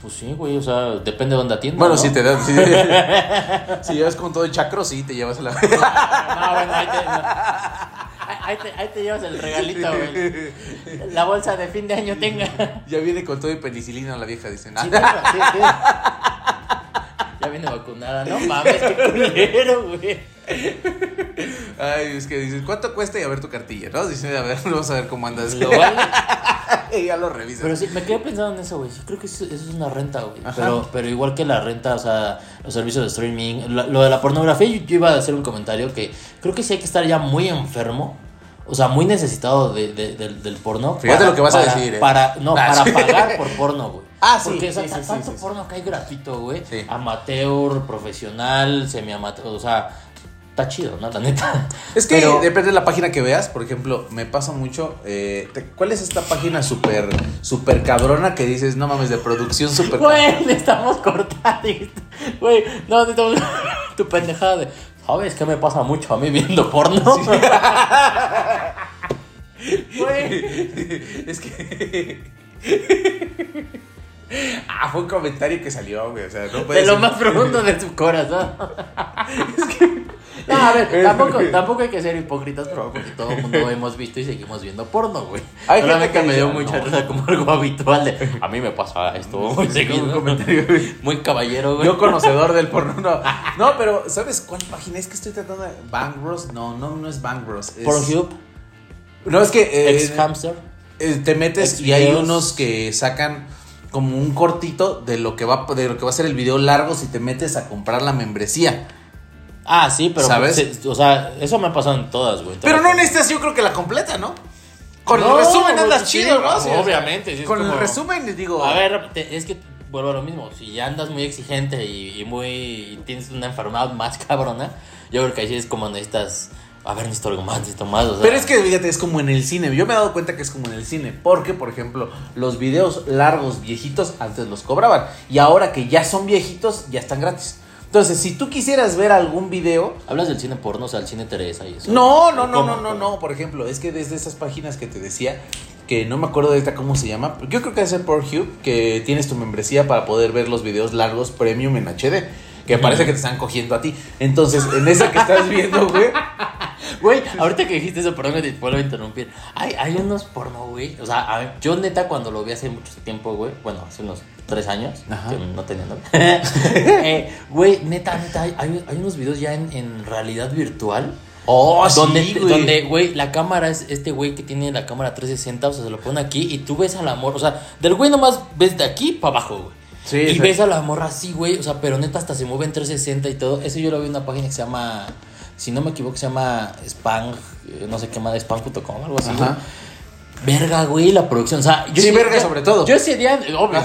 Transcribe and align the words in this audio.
Pues 0.04 0.13
sí, 0.13 0.34
güey, 0.34 0.58
o 0.58 0.62
sea, 0.62 0.91
depende 1.04 1.34
de 1.36 1.38
dónde 1.38 1.56
atiendas, 1.56 1.80
Bueno, 1.80 1.95
¿no? 1.95 2.02
si 2.02 2.10
te 2.12 2.21
das. 2.21 2.43
Si, 2.45 2.54
si 3.88 3.93
llevas 3.95 4.15
con 4.15 4.34
todo 4.34 4.45
el 4.45 4.52
chacro, 4.52 4.84
sí, 4.86 5.02
te 5.04 5.13
llevas 5.15 5.39
a 5.39 5.41
la. 5.43 5.52
No, 5.52 5.58
bueno, 5.60 6.74
ahí 6.74 6.88
te, 6.88 7.06
no. 7.06 8.00
Ahí- 8.51 8.57
te, 8.61 8.71
ahí 8.79 8.89
te 8.93 9.03
llevas 9.03 9.23
el 9.23 9.39
regalito, 9.39 9.87
güey. 9.91 10.51
La 11.13 11.23
bolsa 11.25 11.55
de 11.57 11.67
fin 11.67 11.87
de 11.87 11.93
año 11.95 12.17
tenga. 12.19 12.83
ya 12.87 12.99
viene 12.99 13.23
con 13.23 13.39
todo 13.39 13.51
y 13.51 13.55
penicilina 13.55 14.17
la 14.17 14.25
vieja, 14.25 14.49
dicen. 14.49 14.73
Sí, 14.77 14.89
Ah, 14.93 15.23
tengo, 15.31 15.31
sí, 15.31 15.37
sí. 15.53 15.59
Ya 17.41 17.47
viene 17.47 17.65
vacunada, 17.67 18.23
no 18.25 18.39
mames, 18.41 18.75
qué 18.81 18.93
culero, 19.11 19.87
güey. 19.87 20.19
Ay, 21.79 22.17
es 22.17 22.27
que 22.27 22.37
dices, 22.37 22.61
¿cuánto 22.65 22.93
cuesta? 22.93 23.19
Y 23.19 23.23
a 23.23 23.27
ver 23.27 23.39
tu 23.39 23.49
cartilla, 23.49 23.89
¿no? 23.91 24.05
Dice, 24.07 24.37
a 24.37 24.41
ver, 24.41 24.57
vamos 24.65 24.89
a 24.91 24.93
ver 24.95 25.07
cómo 25.07 25.25
andas. 25.27 25.53
Lo 25.55 25.69
vale. 25.69 25.95
y 26.95 27.05
ya 27.05 27.17
lo 27.17 27.29
revisas. 27.29 27.61
Pero 27.63 27.75
sí, 27.75 27.87
me 27.93 28.03
quedé 28.03 28.19
pensando 28.19 28.53
en 28.55 28.61
eso, 28.61 28.77
güey. 28.77 28.91
Sí, 28.91 29.01
creo 29.05 29.17
que 29.17 29.25
eso, 29.25 29.45
eso 29.45 29.55
es 29.55 29.73
una 29.73 29.89
renta, 29.89 30.21
güey. 30.21 30.41
Pero, 30.55 30.87
pero 30.93 31.07
igual 31.09 31.33
que 31.33 31.45
la 31.45 31.61
renta, 31.61 31.95
o 31.95 31.99
sea, 31.99 32.39
los 32.63 32.73
servicios 32.73 33.03
de 33.05 33.07
streaming, 33.07 33.63
lo, 33.69 33.87
lo 33.87 34.01
de 34.03 34.09
la 34.09 34.21
pornografía, 34.21 34.67
yo, 34.67 34.85
yo 34.85 34.95
iba 34.97 35.09
a 35.11 35.17
hacer 35.17 35.33
un 35.33 35.41
comentario 35.43 35.91
que 35.93 36.11
creo 36.41 36.53
que 36.53 36.61
sí 36.63 36.73
hay 36.73 36.79
que 36.79 36.85
estar 36.85 37.05
ya 37.07 37.17
muy 37.17 37.47
enfermo. 37.49 38.17
O 38.65 38.76
sea, 38.76 38.88
muy 38.88 39.06
necesitado 39.06 39.74
de, 39.74 39.93
de- 39.93 40.15
del- 40.15 40.41
del 40.43 40.56
porno. 40.58 40.97
Fíjate 41.00 41.26
lo 41.26 41.36
que 41.36 41.41
vas 41.41 41.56
a 41.56 41.60
decir, 41.62 41.95
¿eh? 41.95 42.00
Para, 42.00 42.36
no, 42.39 42.54
para 42.56 42.84
sí. 42.84 42.91
pagar 42.91 43.38
por 43.38 43.47
porno, 43.50 43.89
güey. 43.89 44.06
Ah, 44.21 44.39
sí, 44.41 44.50
Porque 44.52 44.69
o 44.69 44.74
sea, 44.74 44.84
sí, 44.88 45.08
tanto 45.08 45.32
porno 45.34 45.67
que 45.67 45.76
hay 45.76 45.82
gratuito, 45.82 46.39
güey. 46.39 46.63
Amateur, 46.88 47.82
profesional, 47.88 48.88
semi-amateur. 48.88 49.47
O 49.47 49.60
sea, 49.60 49.89
está 50.52 50.67
chido, 50.67 50.97
¿no? 51.02 51.10
La 51.10 51.19
neta. 51.19 51.67
Es 51.95 52.06
que 52.08 52.19
Pero- 52.19 52.39
depende 52.39 52.67
de 52.67 52.74
la 52.74 52.86
página 52.86 53.12
que 53.12 53.21
veas. 53.21 53.50
Por 53.50 53.63
ejemplo, 53.63 54.06
me 54.12 54.26
pasa 54.26 54.52
mucho. 54.52 54.95
eh, 55.06 55.50
te- 55.54 55.65
¿Cuál 55.65 55.91
es 55.91 56.02
esta 56.02 56.21
página 56.21 56.62
súper 56.63 57.10
super 57.41 57.82
cabrona 57.84 58.36
que 58.36 58.45
dices, 58.45 58.76
no 58.76 58.88
mames, 58.88 59.10
de 59.10 59.17
producción 59.17 59.69
súper 59.71 60.00
Güey, 60.00 60.45
necesitamos 60.45 60.97
cortar. 60.97 61.62
dijiste. 61.63 62.02
Güey, 62.39 62.63
no, 62.88 63.00
necesitamos 63.06 63.39
tu 63.97 64.08
pendejada 64.08 64.58
de. 64.58 64.67
¿Sabes 65.05 65.35
qué 65.35 65.45
me 65.45 65.57
pasa 65.57 65.83
mucho 65.83 66.13
a 66.13 66.17
mí 66.17 66.29
viendo 66.29 66.69
porno? 66.71 67.01
Güey. 69.97 70.45
es 71.27 71.39
que. 71.39 72.23
ah, 74.67 74.89
fue 74.91 75.01
un 75.01 75.07
comentario 75.07 75.61
que 75.61 75.69
salió, 75.69 76.09
güey. 76.11 76.25
O 76.25 76.29
sea, 76.29 76.47
no 76.51 76.63
puede 76.63 76.81
De 76.81 76.87
lo 76.87 76.93
ser- 76.93 77.01
más 77.01 77.11
profundo 77.13 77.61
de 77.61 77.73
tu 77.73 77.93
corazón. 77.95 78.53
No, 80.51 80.57
a 80.67 80.73
ver, 80.73 81.03
tampoco, 81.03 81.39
tampoco 81.51 81.81
hay 81.83 81.89
que 81.89 82.01
ser 82.01 82.15
hipócritas, 82.17 82.67
pero 82.67 82.91
porque 82.91 83.09
todo 83.11 83.31
el 83.31 83.41
mundo 83.41 83.69
hemos 83.69 83.97
visto 83.97 84.19
y 84.19 84.25
seguimos 84.25 84.61
viendo 84.61 84.85
porno, 84.85 85.25
güey. 85.25 85.41
Hay 85.67 85.81
Solamente 85.81 86.19
que 86.19 86.27
me 86.27 86.35
dio 86.35 86.49
mucha 86.49 86.77
"No". 86.79 86.85
risa 86.85 87.07
como 87.07 87.23
algo 87.27 87.51
habitual 87.51 88.05
de. 88.05 88.29
A 88.41 88.47
mí 88.47 88.61
me 88.61 88.71
pasa 88.71 89.15
esto 89.17 89.39
muy 89.39 89.69
seguido. 89.69 90.21
Muy 91.03 91.17
caballero, 91.21 91.75
güey. 91.75 91.85
Yo 91.87 91.97
conocedor 91.97 92.53
del 92.53 92.67
porno, 92.67 92.93
no. 93.01 93.21
No, 93.57 93.77
pero 93.77 94.03
¿sabes 94.07 94.41
cuál 94.41 94.61
página? 94.69 94.99
Es 94.99 95.07
que 95.07 95.13
estoy 95.13 95.31
tratando 95.31 95.63
de. 95.63 95.71
Bang 95.89 96.21
Bros. 96.23 96.51
No, 96.53 96.77
no, 96.77 96.95
no 96.95 97.07
es 97.07 97.21
Bang 97.21 97.45
Bros. 97.45 97.69
Es... 97.77 97.83
Pornhub, 97.85 98.29
No, 99.25 99.41
es 99.41 99.51
que. 99.51 99.61
eh, 99.61 99.91
ex 99.91 100.11
hamster. 100.15 100.55
eh, 100.99 101.21
te 101.23 101.35
metes 101.35 101.73
Ex 101.73 101.81
y 101.81 101.93
hay 101.93 102.13
unos 102.13 102.53
que 102.53 102.91
sacan 102.93 103.47
como 103.91 104.17
un 104.17 104.33
cortito 104.33 105.01
de 105.01 105.17
lo 105.17 105.35
que 105.35 105.43
va 105.45 105.65
de 105.75 105.89
lo 105.89 105.97
que 105.97 106.05
va 106.05 106.11
a 106.11 106.13
ser 106.13 106.25
el 106.25 106.33
video 106.33 106.57
largo 106.57 106.95
si 106.95 107.07
te 107.07 107.19
metes 107.19 107.57
a 107.57 107.67
comprar 107.67 108.01
la 108.01 108.13
membresía. 108.13 108.87
Ah, 109.65 109.89
sí, 109.89 110.12
pero. 110.13 110.28
¿Sabes? 110.28 110.56
se- 110.56 110.88
o 110.88 110.95
sea, 110.95 111.34
eso 111.39 111.60
me 111.60 111.67
ha 111.67 111.74
pasado 111.74 111.95
en 111.95 112.10
todas, 112.10 112.43
güey. 112.43 112.58
Pero 112.62 112.82
no 112.82 112.93
necesitas, 112.93 113.30
yo 113.30 113.39
creo 113.39 113.54
que 113.54 113.62
la 113.62 113.74
completa, 113.74 114.17
¿no? 114.17 114.34
Con 115.04 115.19
No, 115.19 115.38
el 115.39 115.45
resumen 115.45 115.74
güey, 115.74 115.84
andas 115.84 116.10
sí, 116.10 116.19
chido, 116.19 116.39
¿no? 116.39 116.60
Sí, 116.60 116.69
obviamente, 116.76 117.36
sí, 117.38 117.43
con 117.43 117.62
el 117.62 117.71
resumen 117.78 118.36
digo. 118.36 118.63
A 118.63 118.74
ver, 118.74 119.10
te- 119.13 119.36
es 119.36 119.45
que 119.45 119.58
vuelvo 119.91 120.12
a 120.12 120.13
lo 120.13 120.21
mismo. 120.24 120.50
Si 120.58 120.71
ya 120.74 120.88
andas 120.88 121.10
muy 121.10 121.24
exigente 121.24 121.86
y, 121.86 122.19
y 122.21 122.26
muy. 122.26 122.47
y 122.47 123.00
tienes 123.06 123.30
una 123.32 123.47
enfermedad 123.47 123.91
más 123.93 124.17
cabrona, 124.28 124.71
yo 125.12 125.21
creo 125.24 125.34
que 125.34 125.41
ahí 125.41 125.56
es 125.56 125.65
como 125.65 125.89
necesitas. 125.89 126.50
A 126.84 126.95
ver, 126.95 127.04
necesito 127.06 127.30
algo 127.30 127.43
más, 127.43 127.60
necesito 127.60 127.86
más. 127.86 128.06
O 128.06 128.13
sea, 128.13 128.21
Pero 128.24 128.36
es 128.36 128.45
que 128.47 128.60
fíjate, 128.60 128.89
es 128.89 128.97
como 128.97 129.19
en 129.19 129.30
el 129.30 129.43
cine. 129.43 129.76
Yo 129.76 129.86
me 129.86 129.93
he 129.93 129.95
dado 129.95 130.13
cuenta 130.13 130.36
que 130.36 130.41
es 130.41 130.50
como 130.50 130.65
en 130.65 130.74
el 130.74 130.84
cine. 130.84 131.12
Porque, 131.13 131.54
por 131.54 131.69
ejemplo, 131.69 132.10
los 132.34 132.58
videos 132.58 133.04
largos, 133.08 133.62
viejitos, 133.62 134.15
antes 134.19 134.47
los 134.47 134.63
cobraban. 134.63 135.06
Y 135.30 135.38
ahora 135.38 135.74
que 135.74 135.88
ya 135.88 136.04
son 136.04 136.26
viejitos, 136.26 136.86
ya 136.89 137.00
están 137.00 137.21
gratis. 137.21 137.58
Entonces, 137.91 138.19
si 138.19 138.36
tú 138.36 138.49
quisieras 138.49 138.95
ver 138.95 139.12
algún 139.12 139.49
video. 139.49 139.95
Hablas 140.08 140.30
del 140.30 140.39
cine 140.39 140.56
porno, 140.56 140.86
o 140.86 140.88
sea, 140.88 141.01
el 141.01 141.08
cine 141.08 141.25
Teresa 141.25 141.67
y 141.67 141.73
eso. 141.73 141.91
No, 141.91 142.32
no, 142.32 142.47
no, 142.47 142.65
no, 142.65 142.80
no, 142.80 142.93
no. 142.93 143.19
Por 143.19 143.34
ejemplo, 143.34 143.67
es 143.67 143.80
que 143.80 143.91
desde 143.91 144.15
esas 144.15 144.36
páginas 144.36 144.77
que 144.77 144.88
te 144.88 144.97
decía, 144.97 145.41
que 145.88 146.06
no 146.06 146.17
me 146.17 146.27
acuerdo 146.27 146.51
ahorita 146.51 146.73
cómo 146.73 146.95
se 146.95 147.10
llama. 147.10 147.38
Yo 147.49 147.62
creo 147.62 147.73
que 147.73 147.82
es 147.82 147.91
el 147.91 148.04
Pornhub, 148.04 148.47
que 148.63 149.04
tienes 149.06 149.27
tu 149.27 149.36
membresía 149.36 149.89
para 149.89 150.06
poder 150.06 150.32
ver 150.32 150.47
los 150.47 150.63
videos 150.63 150.93
largos 150.93 151.32
premium 151.32 151.75
en 151.75 151.89
HD. 151.89 152.30
Que 152.65 152.77
parece 152.77 153.06
que 153.06 153.12
te 153.12 153.17
están 153.17 153.38
cogiendo 153.38 153.75
a 153.75 153.82
ti. 153.82 153.93
Entonces, 154.21 154.63
en 154.73 154.88
esa 154.88 155.12
que 155.12 155.17
estás 155.17 155.49
viendo, 155.49 155.89
güey. 155.89 156.12
Güey, 157.01 157.21
ahorita 157.39 157.67
que 157.67 157.73
dijiste 157.73 157.99
eso, 157.99 158.15
perdón 158.15 158.36
que 158.36 158.41
te 158.41 158.51
vuelvo 158.54 158.77
a 158.77 158.82
interrumpir. 158.82 159.30
Hay, 159.56 159.73
hay 159.73 159.95
unos 159.97 160.23
porno, 160.23 160.67
güey. 160.67 160.95
O 161.01 161.06
sea, 161.06 161.23
a 161.23 161.39
ver, 161.39 161.54
yo 161.60 161.75
neta 161.75 162.08
cuando 162.08 162.32
lo 162.32 162.45
vi 162.45 162.54
hace 162.54 162.69
mucho 162.69 162.93
tiempo, 163.04 163.34
güey. 163.34 163.51
Bueno, 163.63 163.84
hace 163.86 164.04
unos 164.04 164.21
tres 164.51 164.67
años. 164.67 164.99
Ajá. 165.09 165.29
Que 165.31 165.37
no 165.37 165.63
tenía 165.63 165.85
novia. 165.85 166.03
Eh, 166.75 167.33
Güey, 167.49 167.79
neta, 167.83 168.17
neta, 168.17 168.43
hay, 168.43 168.55
hay- 168.59 168.97
unos 168.97 169.17
videos 169.17 169.39
ya 169.39 169.53
en, 169.55 169.71
en 169.73 170.05
realidad 170.05 170.51
virtual. 170.51 171.15
Oh, 171.47 171.87
donde, 171.95 172.23
sí, 172.23 172.33
güey. 172.35 172.49
donde, 172.53 172.81
güey, 172.83 173.15
la 173.15 173.31
cámara 173.31 173.67
es 173.69 173.87
este 173.89 174.11
güey 174.11 174.35
que 174.35 174.43
tiene 174.43 174.71
la 174.71 174.85
cámara 174.85 175.15
360, 175.15 175.67
o 175.69 175.73
sea, 175.73 175.83
se 175.83 175.89
lo 175.89 175.99
pone 175.99 176.19
aquí 176.21 176.47
y 176.53 176.59
tú 176.59 176.77
ves 176.77 176.95
al 176.95 177.07
amor, 177.07 177.35
o 177.35 177.39
sea, 177.39 177.67
del 177.79 177.95
güey 177.95 178.11
nomás 178.11 178.39
ves 178.57 178.77
de 178.77 178.83
aquí 178.83 179.13
para 179.13 179.37
abajo, 179.39 179.57
güey. 179.57 179.75
Sí, 180.05 180.17
y 180.19 180.33
sí. 180.35 180.39
ves 180.39 180.59
a 180.59 180.67
la 180.67 180.81
morra 180.81 181.05
así, 181.05 181.31
güey, 181.33 181.57
o 181.57 181.63
sea, 181.63 181.81
pero 181.81 181.97
neta 181.97 182.19
hasta 182.19 182.35
se 182.35 182.45
mueve 182.45 182.65
en 182.65 182.73
360 182.73 183.27
y 183.29 183.33
todo. 183.35 183.61
Eso 183.63 183.79
yo 183.79 183.89
lo 183.89 183.99
vi 183.99 184.05
en 184.05 184.11
una 184.11 184.25
página 184.25 184.47
que 184.47 184.53
se 184.53 184.61
llama, 184.61 185.07
si 185.57 185.71
no 185.71 185.81
me 185.81 185.91
equivoco, 185.91 186.15
se 186.15 186.27
llama 186.27 186.73
Spang, 186.87 187.33
eh, 187.67 187.87
no 187.89 187.97
sé 187.97 188.09
qué 188.09 188.19
más, 188.19 188.35
spang.com, 188.39 189.03
algo 189.03 189.17
así, 189.17 189.31
güey. 189.35 189.49
Verga, 190.45 190.86
güey, 190.86 191.12
la 191.12 191.30
producción, 191.30 191.60
o 191.60 191.63
sea, 191.63 191.86
yo 191.93 192.01
Sí, 192.01 192.12
verga 192.12 192.39
sobre 192.39 192.62
todo. 192.62 192.86
Yo 192.86 192.95
ese 192.95 193.15
día, 193.15 193.36
obvio, 193.36 193.60
obvio, 193.60 193.82